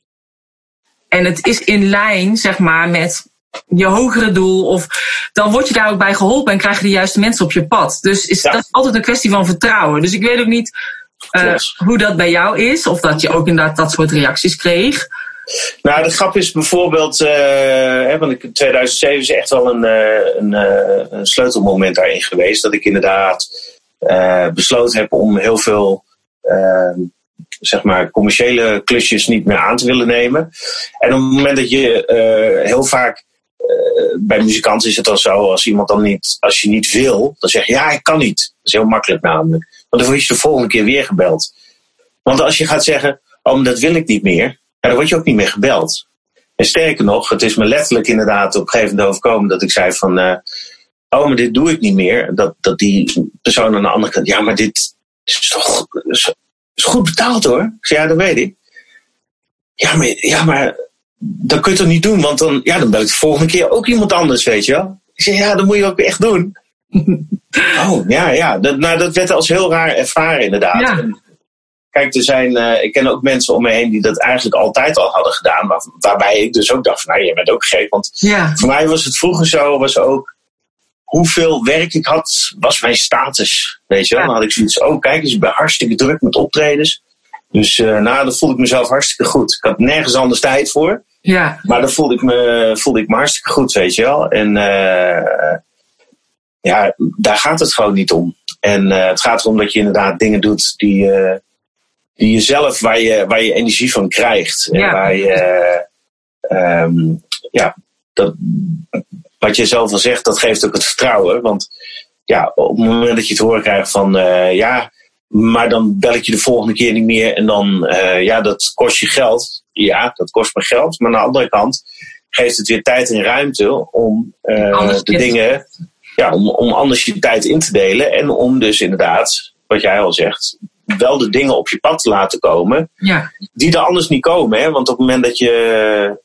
en 1.08 1.26
het 1.26 1.48
is 1.48 1.64
in 1.64 1.90
lijn, 1.90 2.38
zeg 2.38 2.60
maar, 2.60 2.90
met 2.90 3.26
je 3.68 3.86
hogere 3.86 4.32
doel. 4.32 4.68
Of 4.68 4.88
dan 5.34 5.52
word 5.52 5.68
je 5.68 5.74
daar 5.74 5.92
ook 5.92 5.98
bij 5.98 6.14
geholpen 6.14 6.54
en 6.54 6.60
krijg 6.60 6.78
je 6.78 6.84
de 6.84 6.90
juiste 6.90 7.20
mensen 7.20 7.46
op 7.46 7.52
je 7.52 7.68
pad. 7.68 7.98
Dus 8.02 8.26
is, 8.26 8.42
ja. 8.42 8.52
dat 8.52 8.62
is 8.62 8.68
altijd 8.72 8.96
een 8.96 9.02
kwestie 9.02 9.30
van 9.30 9.46
vertrouwen. 9.46 10.02
Dus 10.02 10.14
ik 10.14 10.24
weet 10.24 10.40
ook 10.40 10.46
niet 10.46 10.78
uh, 11.32 11.56
hoe 11.86 11.98
dat 11.98 12.16
bij 12.16 12.30
jou 12.30 12.60
is. 12.60 12.88
Of 12.88 13.00
dat 13.00 13.22
je 13.22 13.30
ook 13.30 13.48
inderdaad 13.48 13.78
dat 13.78 13.92
soort 13.92 14.12
reacties 14.12 14.56
kreeg. 14.56 15.08
Nou, 15.82 16.04
de 16.04 16.10
grap 16.10 16.38
is 16.38 16.52
bijvoorbeeld, 16.52 17.20
uh, 17.20 17.28
hè, 17.28 18.18
want 18.18 18.32
ik, 18.32 18.54
2007 18.54 19.20
is 19.20 19.30
echt 19.30 19.50
wel 19.50 19.70
een, 19.70 19.84
uh, 19.84 20.36
een, 20.38 20.54
een, 21.18 21.26
sleutelmoment 21.26 21.96
daarin 21.96 22.22
geweest. 22.22 22.64
Dat 22.64 22.74
ik 22.74 22.84
inderdaad 22.84 23.48
besloten 24.54 25.00
heb 25.00 25.14
om 25.14 25.38
heel 25.38 25.58
veel 25.58 26.04
zeg 27.60 27.84
maar, 27.84 28.12
commerciële 28.12 28.82
klusjes 28.84 29.28
niet 29.28 29.46
meer 29.46 29.58
aan 29.58 29.78
te 29.78 29.86
willen 29.86 30.08
nemen. 30.08 30.52
En 31.00 31.14
op 31.14 31.20
het 31.20 31.32
moment 31.32 31.58
dat 31.58 31.70
je 31.70 32.08
uh, 32.08 32.66
heel 32.66 32.84
vaak. 32.84 33.28
Uh, 33.60 34.18
bij 34.20 34.42
muzikanten 34.42 34.90
is 34.90 34.96
het 34.96 35.06
dan 35.06 35.18
zo, 35.18 35.30
als 35.30 35.66
iemand 35.66 35.88
dan 35.88 36.02
niet, 36.02 36.38
als 36.40 36.62
je 36.62 36.70
niet 36.70 36.92
wil, 36.92 37.36
dan 37.40 37.50
zeg 37.50 37.66
je 37.66 37.74
ja, 37.74 37.92
ik 37.92 38.04
kan 38.04 38.18
niet. 38.18 38.38
Dat 38.38 38.60
is 38.64 38.72
heel 38.72 38.86
makkelijk 38.86 39.24
namelijk. 39.24 39.68
Want 39.90 40.04
dan 40.04 40.12
word 40.12 40.26
je 40.26 40.34
de 40.34 40.40
volgende 40.40 40.68
keer 40.68 40.84
weer 40.84 41.06
gebeld. 41.06 41.54
Want 42.24 42.42
als 42.42 42.58
je 42.58 42.68
gaat 42.68 42.84
zeggen, 42.84 43.22
oh, 43.44 43.64
dat 43.64 43.80
wil 43.80 43.96
ik 43.96 44.08
niet 44.08 44.24
meer, 44.24 44.60
dan 44.80 44.94
word 44.94 45.10
je 45.10 45.16
ook 45.16 45.26
niet 45.26 45.36
meer 45.36 45.48
gebeld. 45.48 46.08
En 46.56 46.66
sterker 46.66 47.06
nog, 47.06 47.30
het 47.30 47.42
is 47.42 47.56
me 47.56 47.66
letterlijk 47.66 48.08
inderdaad 48.08 48.56
op 48.56 48.62
een 48.62 48.70
gegeven 48.70 48.96
moment 48.96 49.10
overkomen 49.10 49.50
dat 49.50 49.62
ik 49.62 49.72
zei 49.72 49.92
van, 49.92 50.42
oh, 51.10 51.28
maar 51.28 51.36
dit 51.36 51.54
doe 51.54 51.72
ik 51.72 51.80
niet 51.80 51.96
meer. 51.96 52.36
Dat, 52.36 52.56
dat 52.60 52.78
die 52.78 53.30
persoon 53.42 53.76
aan 53.76 53.82
de 53.82 53.88
andere 53.88 54.14
kant, 54.14 54.28
ja, 54.28 54.42
maar 54.42 54.56
dit 54.56 54.96
is 55.24 55.50
toch 55.50 55.88
is 56.80 56.86
goed 56.86 57.04
betaald 57.04 57.44
hoor. 57.44 57.62
Ik 57.62 57.86
zei, 57.86 58.02
ja, 58.02 58.08
dat 58.08 58.18
weet 58.18 58.38
ik. 58.38 58.56
Ja, 59.76 59.96
maar, 59.96 60.08
ja, 60.16 60.44
maar 60.44 60.76
dat 61.20 61.60
kun 61.60 61.72
je 61.72 61.78
toch 61.78 61.88
niet 61.88 62.04
doen? 62.04 62.22
Want 62.22 62.40
dan, 62.40 62.62
ja, 62.64 62.80
dan 62.80 62.92
bel 62.92 63.02
ik 63.02 63.08
de 63.08 63.14
volgende 63.14 63.52
keer 63.52 63.70
ook 63.70 63.88
iemand 63.88 64.14
anders, 64.14 64.44
weet 64.44 64.66
je 64.66 64.72
wel. 64.72 65.02
Ik 65.14 65.24
zei, 65.24 65.38
ja, 65.38 65.56
dat 65.56 65.66
moet 65.66 65.76
je 65.76 65.86
ook 65.86 66.00
echt 66.00 66.22
doen. 66.22 66.56
oh, 67.88 68.08
ja, 68.08 68.30
ja. 68.30 68.60
Dat, 68.60 68.78
nou, 68.78 68.98
dat 68.98 69.16
werd 69.16 69.32
als 69.32 69.48
heel 69.48 69.72
raar 69.72 69.96
ervaren, 69.96 70.44
inderdaad. 70.44 70.82
Ja. 70.82 71.06
Kijk, 71.90 72.16
er 72.16 72.24
zijn, 72.24 72.52
uh, 72.52 72.84
ik 72.84 72.94
ken 72.94 73.08
ook 73.08 73.22
mensen 73.22 73.56
om 73.56 73.62
me 73.62 73.72
heen 73.72 73.90
die 73.90 74.02
dat 74.02 74.20
eigenlijk 74.20 74.56
altijd 74.56 74.98
al 74.98 75.10
hadden 75.10 75.34
gedaan. 75.34 75.68
Maar, 75.68 75.82
waarbij 76.00 76.38
ik 76.38 76.54
dus 76.54 76.72
ook 76.72 76.84
dacht 76.84 77.02
van, 77.02 77.14
nou, 77.14 77.26
jij 77.26 77.34
bent 77.34 77.50
ook 77.50 77.66
gek. 77.66 77.90
Want 77.90 78.10
ja. 78.14 78.56
voor 78.56 78.68
mij 78.68 78.88
was 78.88 79.06
het 79.06 79.18
vroeger 79.18 79.48
zo, 79.48 79.78
was 79.78 79.98
ook 79.98 80.36
hoeveel 81.10 81.64
werk 81.64 81.94
ik 81.94 82.06
had, 82.06 82.54
was 82.60 82.82
mijn 82.82 82.96
status. 82.96 83.82
Weet 83.88 84.08
je 84.08 84.16
wel? 84.16 84.26
Dan 84.26 84.34
had 84.34 84.44
ik 84.44 84.52
zoiets, 84.52 84.80
oh 84.80 85.00
kijk 85.00 85.22
eens, 85.24 85.34
ik 85.34 85.40
ben 85.40 85.52
hartstikke 85.52 85.96
druk 85.96 86.22
met 86.22 86.36
optredens. 86.36 87.04
Dus 87.52 87.78
uh, 87.78 88.00
nou, 88.00 88.24
dan 88.24 88.34
voelde 88.34 88.54
ik 88.54 88.60
mezelf 88.60 88.90
hartstikke 88.90 89.32
goed. 89.32 89.54
Ik 89.54 89.64
had 89.70 89.80
nergens 89.80 90.16
anders 90.16 90.40
tijd 90.40 90.72
voor. 90.72 91.04
Ja. 91.22 91.60
Maar 91.64 91.82
dan 91.82 91.90
voelde 91.90 92.14
ik 92.14 92.22
me, 92.22 92.72
voelde 92.80 93.00
ik 93.00 93.08
me 93.08 93.16
hartstikke 93.16 93.50
goed, 93.50 93.72
weet 93.74 93.96
je 93.96 94.02
wel. 94.02 94.28
En 94.28 94.56
uh, 94.56 95.58
ja, 96.62 96.94
daar 97.18 97.38
gaat 97.38 97.60
het 97.60 97.74
gewoon 97.74 97.94
niet 97.94 98.12
om. 98.12 98.36
En 98.60 98.86
uh, 98.86 99.08
het 99.08 99.22
gaat 99.22 99.42
erom 99.42 99.58
dat 99.58 99.74
je 99.74 99.80
inderdaad 99.80 100.20
dingen 100.20 100.42
doet 100.42 100.74
die, 100.76 101.12
die 102.16 102.32
jezelf, 102.32 102.80
waar 102.80 103.00
je, 103.00 103.26
waar 103.28 103.44
je 103.44 103.54
energie 103.54 103.92
van 103.92 104.10
krijgt. 104.10 104.70
En 104.72 104.80
Ja. 104.80 104.92
waar 104.92 105.16
je, 105.16 105.88
um, 106.50 107.24
ja, 107.52 107.76
dat, 108.14 108.36
wat 109.40 109.56
je 109.56 109.66
zelf 109.66 109.92
al 109.92 109.98
zegt, 109.98 110.26
dat 110.26 110.40
geeft 110.40 110.66
ook 110.66 110.74
het 110.74 110.84
vertrouwen. 110.84 111.42
Want 111.42 111.68
ja, 112.26 112.52
op 112.56 112.78
het 112.78 112.86
moment 112.86 113.16
dat 113.16 113.28
je 113.28 113.34
het 113.34 113.44
horen 113.44 113.62
krijgt 113.62 113.92
van 113.92 114.18
uh, 114.18 114.54
ja, 114.54 114.92
maar 115.28 115.70
dan 115.70 116.00
bel 116.00 116.14
ik 116.14 116.24
je 116.24 116.32
de 116.32 116.38
volgende 116.38 116.74
keer 116.74 116.94
niet 116.94 117.04
meer 117.04 117.34
en 117.34 117.46
dan 117.46 117.88
uh, 117.90 118.24
ja, 118.24 118.42
dat 118.42 118.72
kost 118.74 118.98
je 118.98 119.08
geld. 119.08 119.64
Ja, 119.72 120.12
dat 120.16 120.32
kost 120.32 120.56
me 120.56 120.64
geld. 120.64 121.00
Maar 121.00 121.12
aan 121.12 121.20
de 121.20 121.26
andere 121.26 121.50
kant 121.50 121.84
geeft 122.30 122.58
het 122.58 122.68
weer 122.68 122.82
tijd 122.82 123.12
en 123.12 123.24
ruimte 123.24 123.92
om 123.92 124.36
uh, 124.44 125.00
de 125.04 125.18
dingen, 125.18 125.68
ja, 126.16 126.32
om, 126.32 126.50
om 126.50 126.74
anders 126.74 127.06
je 127.06 127.20
tijd 127.20 127.46
in 127.46 127.60
te 127.60 127.72
delen 127.72 128.12
en 128.12 128.30
om 128.30 128.60
dus 128.60 128.82
inderdaad, 128.82 129.54
wat 129.68 129.82
jij 129.82 130.00
al 130.00 130.14
zegt, 130.14 130.58
wel 130.98 131.18
de 131.18 131.30
dingen 131.30 131.58
op 131.58 131.70
je 131.70 131.78
pad 131.78 132.02
te 132.02 132.10
laten 132.10 132.40
komen 132.40 132.90
ja. 132.96 133.32
die 133.54 133.72
er 133.72 133.86
anders 133.86 134.08
niet 134.08 134.22
komen. 134.22 134.60
Hè? 134.60 134.72
Want 134.72 134.90
op 134.90 134.98
het 134.98 135.08
moment 135.08 135.24
dat 135.24 135.38
je 135.38 136.20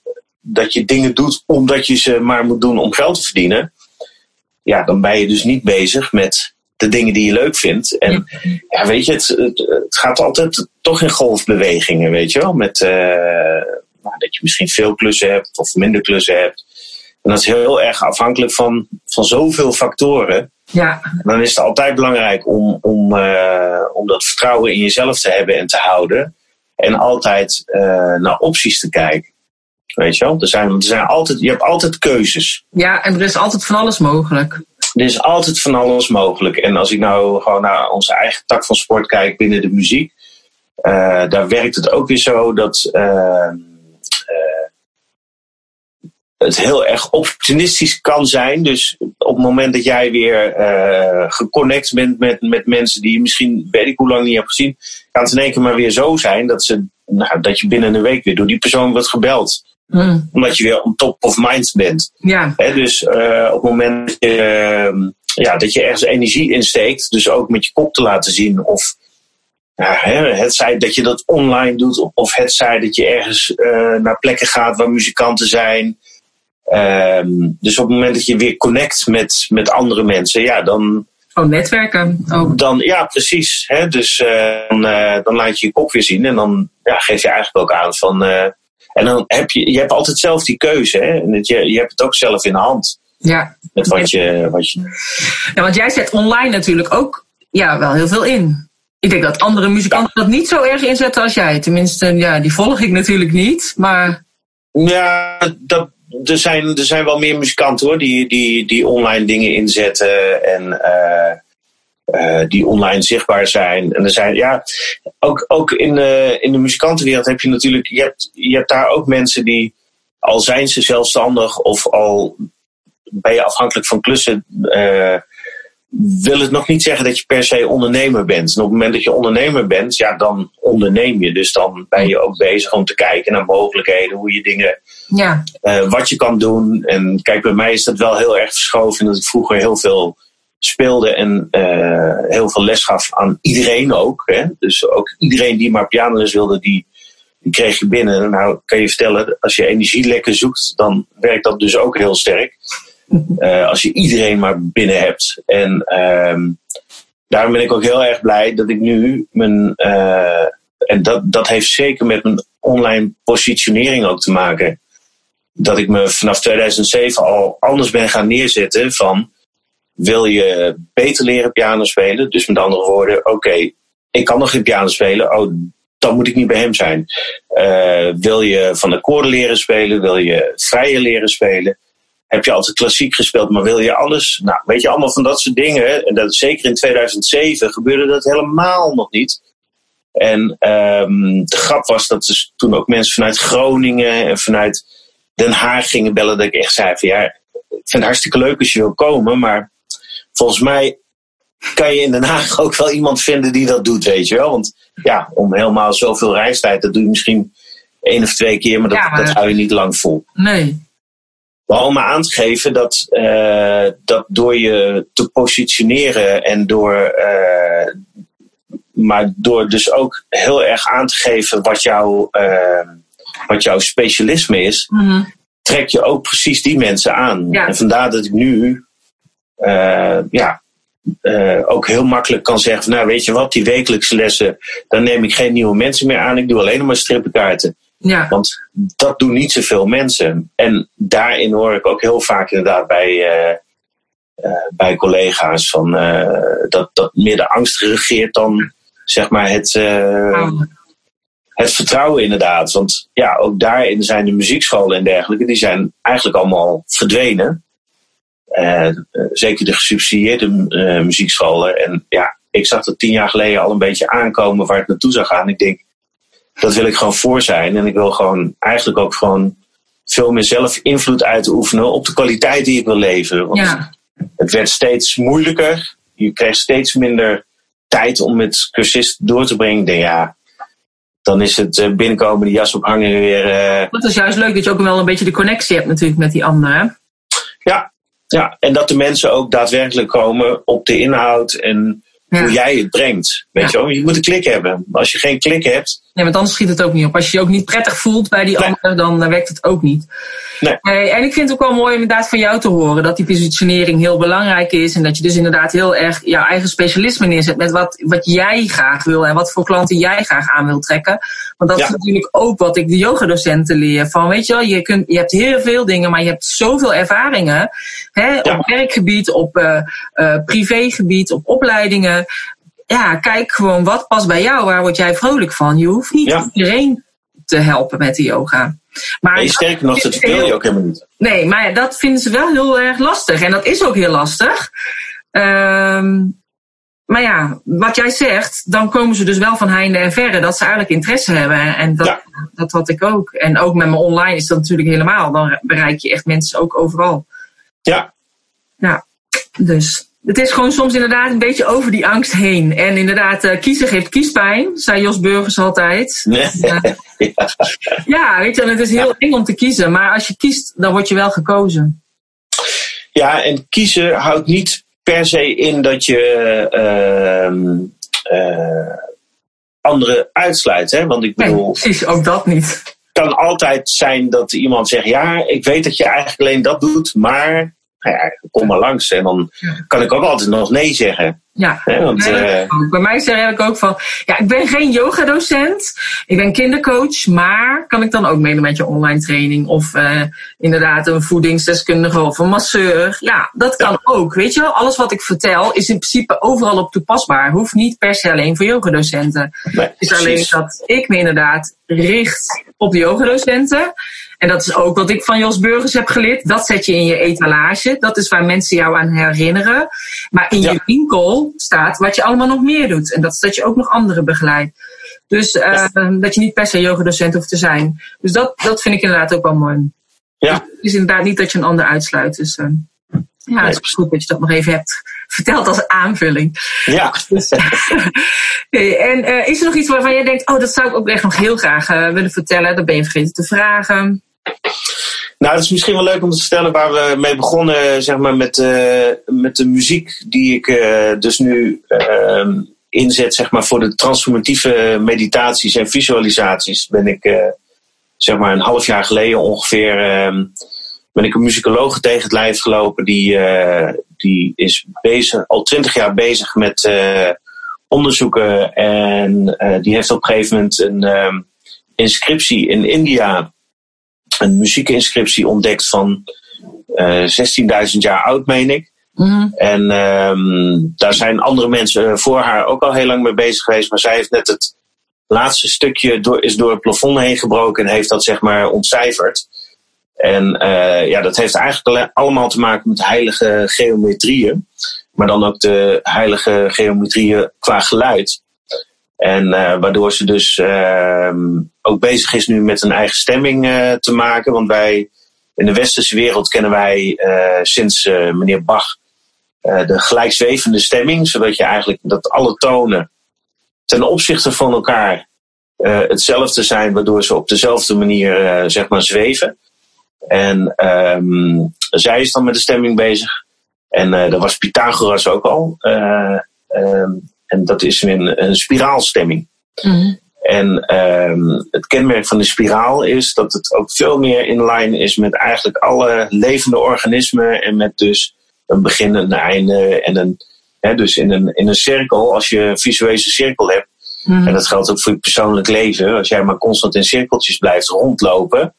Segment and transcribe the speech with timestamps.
[0.46, 3.72] dat je dingen doet omdat je ze maar moet doen om geld te verdienen,
[4.62, 7.98] ja, dan ben je dus niet bezig met de dingen die je leuk vindt.
[7.98, 8.24] En
[8.68, 12.52] ja, weet je, het, het, het gaat altijd toch in golfbewegingen, weet je wel.
[12.52, 12.90] Met uh,
[14.02, 16.64] nou, dat je misschien veel klussen hebt of minder klussen hebt.
[17.22, 20.52] En dat is heel erg afhankelijk van, van zoveel factoren.
[20.64, 21.00] Ja.
[21.22, 25.58] Dan is het altijd belangrijk om, om, uh, om dat vertrouwen in jezelf te hebben
[25.58, 26.36] en te houden.
[26.74, 27.82] En altijd uh,
[28.14, 29.33] naar opties te kijken.
[29.94, 30.36] Weet je wel?
[30.40, 32.64] Er zijn, er zijn altijd, je hebt altijd keuzes.
[32.70, 34.60] Ja, en er is altijd van alles mogelijk.
[34.94, 36.56] Er is altijd van alles mogelijk.
[36.56, 40.12] En als ik nou gewoon naar onze eigen tak van sport kijk binnen de muziek,
[40.82, 44.66] uh, daar werkt het ook weer zo dat uh, uh,
[46.36, 48.62] het heel erg opportunistisch kan zijn.
[48.62, 50.54] Dus op het moment dat jij weer
[51.28, 54.76] geconnect bent met, met mensen die je misschien weet ik hoe lang niet hebt gezien,
[55.10, 57.94] kan het in één keer maar weer zo zijn dat, ze, nou, dat je binnen
[57.94, 59.62] een week weer door die persoon wordt gebeld.
[59.86, 60.28] Mm.
[60.32, 62.10] Omdat je weer on top of mind bent.
[62.14, 62.52] Ja.
[62.56, 67.10] He, dus uh, op het moment dat je, uh, ja, dat je ergens energie insteekt,
[67.10, 68.94] dus ook met je kop te laten zien, of
[69.74, 69.96] ja,
[70.34, 74.18] het zij dat je dat online doet, of het zij dat je ergens uh, naar
[74.18, 75.98] plekken gaat waar muzikanten zijn.
[76.72, 81.06] Um, dus op het moment dat je weer connect met, met andere mensen, ja, dan.
[81.34, 82.58] Oh, netwerken ook.
[82.58, 83.64] Dan, ja, precies.
[83.66, 83.88] Hè?
[83.88, 84.24] Dus
[84.68, 84.80] dan,
[85.22, 87.94] dan laat je je kop weer zien en dan ja, geef je eigenlijk ook aan
[87.94, 88.18] van.
[88.94, 90.98] En dan heb je, je hebt altijd zelf die keuze.
[90.98, 91.20] Hè?
[91.20, 92.98] En je, je hebt het ook zelf in de hand.
[93.18, 93.56] Ja.
[93.72, 94.80] Met wat je, wat je...
[95.54, 98.68] Ja, want jij zet online natuurlijk ook ja, wel heel veel in.
[98.98, 101.58] Ik denk dat andere muzikanten dat niet zo erg inzetten als jij.
[101.60, 103.74] Tenminste, ja, die volg ik natuurlijk niet.
[103.76, 104.24] Maar...
[104.72, 105.90] Ja, dat,
[106.24, 110.62] er, zijn, er zijn wel meer muzikanten hoor, die, die, die online dingen inzetten en
[110.62, 111.32] uh,
[112.48, 113.92] die online zichtbaar zijn.
[113.92, 114.62] En er zijn, ja,
[115.18, 118.88] ook, ook in, de, in de muzikantenwereld heb je natuurlijk, je hebt, je hebt daar
[118.88, 119.74] ook mensen die,
[120.18, 122.36] al zijn ze zelfstandig of al
[123.20, 125.16] ben je afhankelijk van klussen, uh,
[126.22, 128.56] wil het nog niet zeggen dat je per se ondernemer bent.
[128.56, 131.32] En op het moment dat je ondernemer bent, ja, dan onderneem je.
[131.32, 135.42] Dus dan ben je ook bezig om te kijken naar mogelijkheden, hoe je dingen, ja.
[135.62, 136.82] Uh, wat je kan doen.
[136.84, 139.06] En kijk, bij mij is dat wel heel erg verschoven.
[139.06, 140.16] Dat ik vroeger heel veel
[140.64, 144.22] speelde en uh, heel veel les gaf aan iedereen ook.
[144.24, 144.44] Hè?
[144.58, 146.86] Dus ook iedereen die maar pianoles wilde, die,
[147.38, 148.30] die kreeg je binnen.
[148.30, 152.56] Nou, kan je vertellen, als je energielekken zoekt, dan werkt dat dus ook heel sterk.
[153.38, 155.42] Uh, als je iedereen maar binnen hebt.
[155.46, 156.68] En uh,
[157.28, 159.72] daarom ben ik ook heel erg blij dat ik nu mijn.
[159.76, 160.44] Uh,
[160.78, 164.80] en dat, dat heeft zeker met mijn online positionering ook te maken.
[165.52, 169.32] Dat ik me vanaf 2007 al anders ben gaan neerzetten van.
[169.94, 172.30] Wil je beter leren piano spelen?
[172.30, 173.70] Dus met andere woorden, oké,
[174.10, 175.38] ik kan nog geen piano spelen.
[175.38, 175.52] Oh,
[175.98, 177.04] dan moet ik niet bij hem zijn.
[177.48, 180.00] Uh, wil je van akkoorden leren spelen?
[180.00, 181.78] Wil je vrije leren spelen?
[182.34, 184.40] heb je altijd klassiek gespeeld, maar wil je alles?
[184.44, 186.04] Nou, weet je, allemaal van dat soort dingen.
[186.04, 189.52] En dat, zeker in 2007 gebeurde dat helemaal nog niet.
[190.12, 194.84] En um, de grap was dat dus toen ook mensen vanuit Groningen en vanuit
[195.34, 196.36] Den Haag gingen bellen.
[196.36, 197.32] Dat ik echt zei van ja, ik
[197.68, 199.38] vind het hartstikke leuk als je wil komen.
[199.38, 199.72] Maar
[200.34, 200.98] volgens mij
[201.74, 204.50] kan je in Den Haag ook wel iemand vinden die dat doet, weet je wel.
[204.50, 207.52] Want ja, om helemaal zoveel reistijd, dat doe je misschien
[208.00, 208.80] één of twee keer.
[208.80, 210.24] Maar dat, ja, dat hou je niet lang vol.
[210.32, 210.82] Nee.
[211.66, 217.14] Maar om maar aan te geven dat, uh, dat door je te positioneren en door,
[217.18, 217.94] uh,
[218.92, 222.88] maar door dus ook heel erg aan te geven wat, jou, uh,
[223.46, 225.32] wat jouw specialisme is, mm-hmm.
[225.62, 227.50] trek je ook precies die mensen aan.
[227.50, 227.66] Ja.
[227.66, 228.84] En vandaar dat ik nu
[230.30, 230.62] ja,
[231.64, 235.24] ook heel makkelijk kan zeggen: van, Nou, weet je wat, die wekelijkse lessen, dan neem
[235.24, 237.76] ik geen nieuwe mensen meer aan, ik doe alleen maar strippenkaarten.
[237.96, 238.28] Ja.
[238.28, 240.52] Want dat doen niet zoveel mensen.
[240.54, 243.56] En daarin hoor ik ook heel vaak inderdaad bij, uh,
[244.36, 246.38] uh, bij collega's van, uh,
[246.68, 248.72] dat, dat meer de angst regeert dan
[249.04, 249.72] zeg maar het,
[251.48, 252.72] het vertrouwen inderdaad.
[252.72, 257.64] Want ja, ook daarin zijn de muziekscholen en dergelijke, die zijn eigenlijk allemaal verdwenen.
[259.32, 260.48] Zeker de gesubsidieerde
[261.04, 261.76] muziekscholen.
[261.76, 265.12] En ja, ik zag dat tien jaar geleden al een beetje aankomen waar het naartoe
[265.12, 265.48] zou gaan.
[265.48, 265.80] Ik denk,
[266.54, 267.76] dat wil ik gewoon voor zijn.
[267.76, 269.56] En ik wil gewoon eigenlijk ook gewoon
[270.04, 273.46] veel meer zelf invloed uitoefenen op de kwaliteit die ik wil leveren.
[273.46, 273.90] Want ja.
[274.36, 275.96] het werd steeds moeilijker.
[276.14, 277.46] Je kreeg steeds minder
[277.88, 279.80] tijd om met cursisten door te brengen.
[279.80, 280.36] Ik denk, ja,
[281.22, 283.46] dan is het eh, binnenkomen, die jas ophangen weer.
[283.46, 283.86] Uh...
[283.90, 286.32] Dat is juist leuk dat je ook wel een beetje de connectie hebt natuurlijk met
[286.32, 286.98] die anderen.
[287.58, 287.92] Ja,
[288.34, 292.04] ja, en dat de mensen ook daadwerkelijk komen op de inhoud en
[292.38, 293.46] hoe jij het brengt.
[293.50, 293.88] Weet je wel?
[293.88, 294.84] Je moet een klik hebben.
[294.92, 296.02] Als je geen klik hebt.
[296.14, 297.14] Nee, want anders schiet het ook niet op.
[297.14, 298.68] Als je je ook niet prettig voelt bij die nee.
[298.80, 300.06] ander, dan werkt het ook niet.
[300.60, 301.10] Nee.
[301.10, 304.00] en ik vind het ook wel mooi inderdaad van jou te horen dat die positionering
[304.00, 304.94] heel belangrijk is.
[304.94, 308.66] En dat je dus inderdaad heel erg jouw eigen specialisme neerzet met wat, wat jij
[308.66, 311.18] graag wil en wat voor klanten jij graag aan wil trekken.
[311.56, 314.06] Want dat is natuurlijk ook wat ik de yogadocenten leer.
[314.06, 316.94] Van weet je wel, je, kunt, je hebt heel veel dingen, maar je hebt zoveel
[316.94, 317.70] ervaringen.
[318.10, 319.80] Hè, Op werkgebied, op uh,
[320.14, 322.23] uh, privégebied, op opleidingen
[322.86, 325.78] ja, kijk gewoon wat past bij jou, waar word jij vrolijk van.
[325.78, 327.04] Je hoeft niet iedereen
[327.44, 328.76] te helpen met de yoga.
[329.20, 331.06] Maar nee, sterker nog, dat wil je ook helemaal niet.
[331.18, 333.42] Nee, maar dat vinden ze wel heel erg lastig.
[333.42, 334.70] En dat is ook heel lastig.
[335.30, 336.42] Um,
[337.04, 340.56] maar ja, wat jij zegt, dan komen ze dus wel van heinde en verre dat
[340.56, 341.76] ze eigenlijk interesse hebben.
[341.76, 343.32] En dat, dat had ik ook.
[343.32, 345.32] En ook met mijn online is dat natuurlijk helemaal.
[345.32, 347.26] Dan bereik je echt mensen ook overal.
[347.82, 348.12] Ja.
[348.76, 349.06] Ja,
[349.58, 352.76] dus het is gewoon soms inderdaad een beetje over die angst heen.
[352.76, 356.20] En inderdaad, uh, kiezen geeft kiespijn, zei Jos Burgers altijd.
[356.24, 356.50] Nee.
[356.60, 356.82] Uh,
[357.18, 357.48] ja.
[358.16, 359.92] ja, weet je, en het is heel eng om te kiezen.
[359.92, 362.02] Maar als je kiest, dan word je wel gekozen.
[363.12, 366.66] Ja, en kiezen houdt niet per se in dat je
[368.32, 368.96] uh,
[369.80, 370.90] anderen uitsluit.
[370.90, 371.06] Hè?
[371.06, 371.64] Want ik bedoel.
[371.64, 372.82] Nee, precies, ook dat niet.
[372.84, 376.80] Het kan altijd zijn dat iemand zegt: Ja, ik weet dat je eigenlijk alleen dat
[376.80, 377.74] doet, maar
[378.10, 379.10] ja, kom maar langs.
[379.10, 379.50] En dan
[379.86, 381.42] kan ik ook altijd nog nee zeggen.
[381.56, 385.92] Ja, want, uh, bij mij zeg ik ook van, ja, ik ben geen yogadocent,
[386.26, 390.22] ik ben kindercoach, maar kan ik dan ook meedoen met je online training of uh,
[390.58, 393.16] inderdaad een voedingsdeskundige of een masseur?
[393.20, 394.72] Ja, dat kan ook, weet je wel.
[394.72, 398.56] Alles wat ik vertel is in principe overal op toepasbaar, hoeft niet per se alleen
[398.56, 399.50] voor yogadocenten.
[399.62, 403.92] Nee, het is alleen dat ik me inderdaad richt op de yogadocenten.
[404.38, 406.48] En dat is ook wat ik van Jos Burgers heb geleerd.
[406.48, 407.96] Dat zet je in je etalage.
[407.98, 409.88] Dat is waar mensen jou aan herinneren.
[410.30, 413.14] Maar in je winkel staat wat je allemaal nog meer doet.
[413.14, 414.72] En dat is dat je ook nog anderen begeleidt.
[415.26, 415.86] Dus uh,
[416.20, 418.02] dat je niet per se yogadocent hoeft te zijn.
[418.20, 419.90] Dus dat, dat vind ik inderdaad ook wel mooi.
[420.38, 420.52] Ja.
[420.58, 422.36] Dus het is inderdaad niet dat je een ander uitsluit.
[422.36, 422.66] Dus uh,
[423.44, 426.56] ja, het is goed dat je dat nog even hebt verteld als aanvulling.
[426.84, 427.14] Ja.
[427.28, 427.48] Dus,
[428.98, 431.22] en uh, is er nog iets waarvan jij denkt, oh, dat zou ik ook echt
[431.22, 432.76] nog heel graag willen vertellen?
[432.76, 434.22] Dat ben je vergeten te vragen.
[435.38, 438.36] Nou, het is misschien wel leuk om te vertellen waar we mee begonnen, zeg maar,
[438.36, 440.66] met, uh, met de muziek die ik
[441.20, 442.48] dus nu uh,
[442.88, 446.88] inzet, zeg maar, voor de transformatieve meditaties en visualisaties.
[446.88, 447.52] Ben ik,
[448.16, 450.44] zeg maar, een half jaar geleden ongeveer, ehm,
[451.14, 453.04] ben ik een muzikoloog tegen het lijf gelopen.
[453.04, 453.38] Die,
[454.16, 456.90] die is bezig, al twintig jaar bezig met
[457.88, 459.44] onderzoeken en
[459.82, 461.40] die heeft op een gegeven moment een ehm,
[461.94, 463.54] inscriptie in India
[464.38, 466.22] een muziekinscriptie ontdekt van
[466.94, 468.92] uh, eh, 16.000 jaar oud, meen ik.
[469.12, 469.52] Mm.
[469.54, 473.90] En um, daar zijn andere mensen voor haar ook al heel lang mee bezig geweest.
[473.90, 474.76] Maar zij heeft net het
[475.26, 479.46] laatste stukje door, is door het plafond heen gebroken en heeft dat zeg maar ontcijferd.
[480.14, 484.68] En uh, ja, dat heeft eigenlijk allemaal te maken met heilige geometrieën.
[485.10, 488.42] Maar dan ook de heilige geometrieën qua geluid.
[489.16, 491.32] En uh, waardoor ze dus uh,
[491.82, 494.52] ook bezig is nu met een eigen stemming uh, te maken.
[494.52, 495.08] Want wij
[495.54, 497.18] in de westerse wereld kennen wij
[497.62, 498.84] sinds meneer Bach
[499.60, 501.28] de gelijkzwevende stemming.
[501.28, 503.10] Zodat je eigenlijk dat alle tonen
[503.84, 505.28] ten opzichte van elkaar
[505.76, 506.92] hetzelfde zijn.
[506.92, 509.58] Waardoor ze op dezelfde manier zeg maar zweven.
[510.26, 513.30] En um, zij is dan met de stemming bezig.
[513.88, 515.76] En daar was Pythagoras ook al.
[515.78, 519.48] Um, en dat is een, een spiraalstemming.
[519.82, 524.64] Mm En um, het kenmerk van de spiraal is dat het ook veel meer in
[524.64, 530.16] lijn is met eigenlijk alle levende organismen en met dus een begin, een einde en
[530.16, 530.36] een,
[530.80, 533.88] hè, dus in een, in een cirkel, als je een visuele cirkel hebt,
[534.24, 537.56] mm en dat geldt ook voor je persoonlijk leven, als jij maar constant in cirkeltjes
[537.56, 538.74] blijft rondlopen,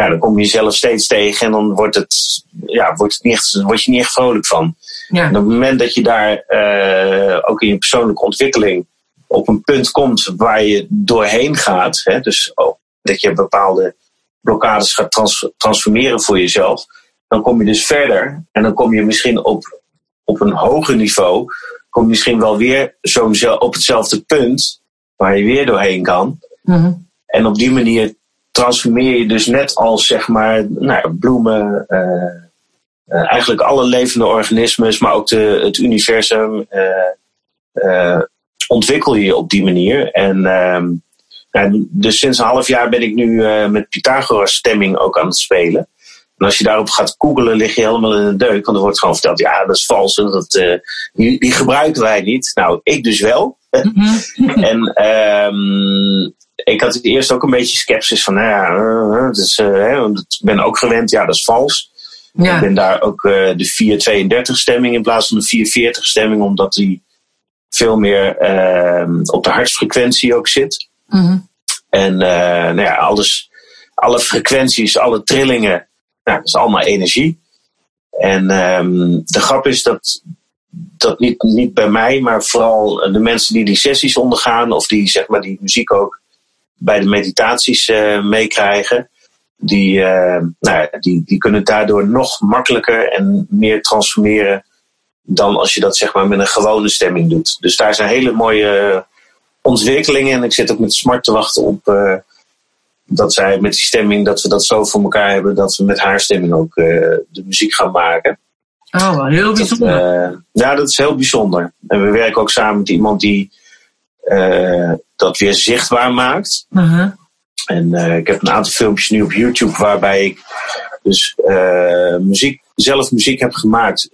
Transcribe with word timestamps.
ja, 0.00 0.08
dan 0.08 0.18
kom 0.18 0.38
je 0.38 0.44
jezelf 0.44 0.74
steeds 0.74 1.06
tegen 1.06 1.46
en 1.46 1.52
dan 1.52 1.74
wordt, 1.74 1.94
het, 1.94 2.44
ja, 2.66 2.94
wordt, 2.94 3.14
het 3.14 3.22
niet, 3.22 3.62
word 3.62 3.82
je 3.82 3.90
niet 3.90 4.00
echt 4.00 4.12
vrolijk 4.12 4.46
van. 4.46 4.76
Ja. 5.08 5.22
En 5.22 5.28
op 5.28 5.34
het 5.34 5.52
moment 5.52 5.78
dat 5.78 5.94
je 5.94 6.02
daar 6.02 6.44
uh, 6.48 7.38
ook 7.42 7.62
in 7.62 7.68
je 7.68 7.78
persoonlijke 7.78 8.22
ontwikkeling 8.22 8.86
op 9.26 9.48
een 9.48 9.60
punt 9.60 9.90
komt 9.90 10.32
waar 10.36 10.62
je 10.62 10.86
doorheen 10.88 11.56
gaat, 11.56 12.00
hè, 12.04 12.20
dus 12.20 12.52
ook 12.54 12.78
dat 13.02 13.20
je 13.20 13.32
bepaalde 13.32 13.94
blokkades 14.40 14.94
gaat 14.94 15.10
trans 15.10 15.50
transformeren 15.56 16.20
voor 16.20 16.38
jezelf, 16.38 16.84
dan 17.28 17.42
kom 17.42 17.58
je 17.58 17.64
dus 17.64 17.86
verder 17.86 18.44
en 18.52 18.62
dan 18.62 18.74
kom 18.74 18.94
je 18.94 19.02
misschien 19.02 19.44
op, 19.44 19.80
op 20.24 20.40
een 20.40 20.52
hoger 20.52 20.96
niveau, 20.96 21.46
kom 21.90 22.02
je 22.02 22.08
misschien 22.08 22.40
wel 22.40 22.56
weer 22.56 22.96
zo 23.02 23.32
op 23.58 23.74
hetzelfde 23.74 24.20
punt 24.20 24.80
waar 25.16 25.38
je 25.38 25.44
weer 25.44 25.66
doorheen 25.66 26.02
kan. 26.02 26.38
Mm 26.62 26.74
-hmm. 26.74 27.08
En 27.26 27.46
op 27.46 27.54
die 27.54 27.70
manier 27.70 28.18
transformeer 28.50 29.18
je 29.18 29.28
dus 29.28 29.46
net 29.46 29.74
als 29.74 30.06
zeg 30.06 30.28
maar 30.28 30.66
nou, 30.70 31.14
bloemen, 31.14 31.84
uh, 31.88 31.98
uh, 33.16 33.30
eigenlijk 33.30 33.60
alle 33.60 33.84
levende 33.84 34.26
organismen, 34.26 34.94
maar 34.98 35.12
ook 35.12 35.26
de, 35.26 35.60
het 35.64 35.78
universum, 35.78 36.66
uh, 37.74 38.20
ontwikkel 38.68 39.14
je 39.14 39.36
op 39.36 39.50
die 39.50 39.64
manier. 39.64 40.10
En 40.10 40.40
nou, 41.50 41.86
dus 41.90 42.18
sinds 42.18 42.38
een 42.38 42.44
half 42.44 42.66
jaar 42.66 42.88
ben 42.88 43.02
ik 43.02 43.14
nu 43.14 43.42
met 43.68 43.88
Pythagoras 43.88 44.54
stemming 44.54 44.96
ook 44.96 45.18
aan 45.18 45.26
het 45.26 45.36
spelen. 45.36 45.88
En 46.36 46.46
als 46.46 46.58
je 46.58 46.64
daarop 46.64 46.88
gaat 46.88 47.14
googelen, 47.18 47.56
lig 47.56 47.74
je 47.74 47.80
helemaal 47.80 48.16
in 48.16 48.26
een 48.26 48.36
deuk. 48.36 48.64
Want 48.64 48.76
er 48.76 48.82
wordt 48.82 48.98
gewoon 48.98 49.14
verteld, 49.14 49.38
ja, 49.38 49.64
dat 49.64 49.76
is 49.76 49.86
vals. 49.86 50.14
Dat, 50.14 50.50
die, 51.12 51.40
die, 51.40 51.52
gebruiken 51.52 52.02
wij 52.02 52.20
niet. 52.20 52.50
Nou, 52.54 52.80
ik 52.82 53.04
dus 53.04 53.20
wel. 53.20 53.58
Mhm. 53.70 54.50
en 54.70 55.04
um, 55.06 56.34
ik 56.64 56.80
had 56.80 56.98
eerst 57.02 57.32
ook 57.32 57.42
een 57.42 57.50
beetje 57.50 57.76
sceptisch 57.76 58.22
van, 58.22 58.34
nou 58.34 58.48
ja, 58.48 59.26
het 59.26 59.36
is, 59.36 59.58
uh, 59.58 60.04
ik 60.08 60.40
ben 60.40 60.60
ook 60.60 60.78
gewend, 60.78 61.10
ja, 61.10 61.24
dat 61.24 61.34
is 61.34 61.44
vals. 61.44 61.90
Ja. 62.32 62.54
Ik 62.54 62.60
ben 62.60 62.74
daar 62.74 63.02
ook 63.02 63.24
uh, 63.24 63.32
de 63.56 63.64
432 63.64 64.56
stemming 64.56 64.94
in 64.94 65.02
plaats 65.02 65.28
van 65.28 65.38
de 65.38 65.44
440 65.44 66.04
stemming, 66.04 66.42
omdat 66.42 66.72
die 66.72 67.02
veel 67.70 67.96
meer 67.96 68.42
uh, 68.42 69.20
op 69.32 69.44
de 69.44 69.50
hartsfrequentie 69.50 70.34
ook 70.34 70.48
zit. 70.48 70.88
Mm 71.06 71.26
-hmm. 71.26 71.48
En 71.88 72.12
uh, 72.12 72.18
nou 72.18 72.80
ja, 72.80 72.94
alles, 72.94 73.50
alle 73.94 74.20
frequenties, 74.20 74.98
alle 74.98 75.22
trillingen, 75.22 75.88
nou, 76.24 76.38
dat 76.38 76.46
is 76.46 76.54
allemaal 76.54 76.82
energie. 76.82 77.40
En 78.10 78.50
um, 78.50 79.22
de 79.24 79.40
grap 79.40 79.66
is 79.66 79.82
dat 79.82 80.22
dat 80.72 81.18
niet, 81.18 81.42
niet 81.42 81.74
bij 81.74 81.90
mij, 81.90 82.20
maar 82.20 82.42
vooral 82.42 83.12
de 83.12 83.18
mensen 83.18 83.54
die 83.54 83.64
die 83.64 83.76
sessies 83.76 84.16
ondergaan, 84.16 84.72
of 84.72 84.86
die 84.86 85.08
zeg 85.08 85.28
maar 85.28 85.40
die 85.40 85.58
muziek 85.60 85.92
ook 85.92 86.19
bij 86.82 87.00
de 87.00 87.06
meditaties 87.06 87.88
uh, 87.88 88.24
meekrijgen, 88.24 89.10
die, 89.56 89.98
uh, 89.98 90.42
nou, 90.60 90.88
die, 91.00 91.22
die 91.24 91.38
kunnen 91.38 91.64
daardoor 91.64 92.08
nog 92.08 92.40
makkelijker 92.40 93.12
en 93.12 93.46
meer 93.50 93.82
transformeren 93.82 94.64
dan 95.22 95.56
als 95.56 95.74
je 95.74 95.80
dat 95.80 95.96
zeg 95.96 96.14
maar 96.14 96.28
met 96.28 96.38
een 96.38 96.46
gewone 96.46 96.88
stemming 96.88 97.30
doet. 97.30 97.56
Dus 97.60 97.76
daar 97.76 97.94
zijn 97.94 98.08
hele 98.08 98.32
mooie 98.32 99.06
ontwikkelingen 99.62 100.32
en 100.32 100.42
ik 100.42 100.52
zit 100.52 100.72
ook 100.72 100.78
met 100.78 100.92
smart 100.92 101.24
te 101.24 101.32
wachten 101.32 101.62
op 101.62 101.88
uh, 101.88 102.14
dat 103.04 103.34
zij 103.34 103.60
met 103.60 103.72
die 103.72 103.80
stemming, 103.80 104.24
dat 104.24 104.42
we 104.42 104.48
dat 104.48 104.64
zo 104.64 104.84
voor 104.84 105.02
elkaar 105.02 105.30
hebben, 105.30 105.54
dat 105.54 105.76
we 105.76 105.84
met 105.84 106.00
haar 106.00 106.20
stemming 106.20 106.52
ook 106.52 106.74
de 106.74 107.42
muziek 107.44 107.74
gaan 107.74 107.90
maken. 107.90 108.38
Oh, 108.90 109.26
heel 109.26 109.52
bijzonder. 109.52 110.42
ja, 110.52 110.74
dat 110.74 110.88
is 110.88 110.96
heel 110.96 111.14
bijzonder. 111.14 111.72
En 111.88 112.02
we 112.04 112.10
werken 112.10 112.40
ook 112.40 112.50
samen 112.50 112.78
met 112.78 112.88
iemand 112.88 113.20
die 113.20 113.50
dat 115.20 115.38
weer 115.38 115.54
zichtbaar 115.54 116.12
maakt. 116.12 116.66
Uh-huh. 116.70 117.10
En 117.66 117.88
uh, 117.92 118.16
ik 118.16 118.26
heb 118.26 118.42
een 118.42 118.50
aantal 118.50 118.72
filmpjes 118.72 119.10
nu 119.10 119.22
op 119.22 119.32
YouTube 119.32 119.76
waarbij 119.76 120.24
ik 120.24 120.40
dus 121.02 121.36
uh, 121.46 122.16
muziek, 122.16 122.60
zelf 122.74 123.10
muziek 123.10 123.40
heb 123.40 123.52
gemaakt. 123.52 124.10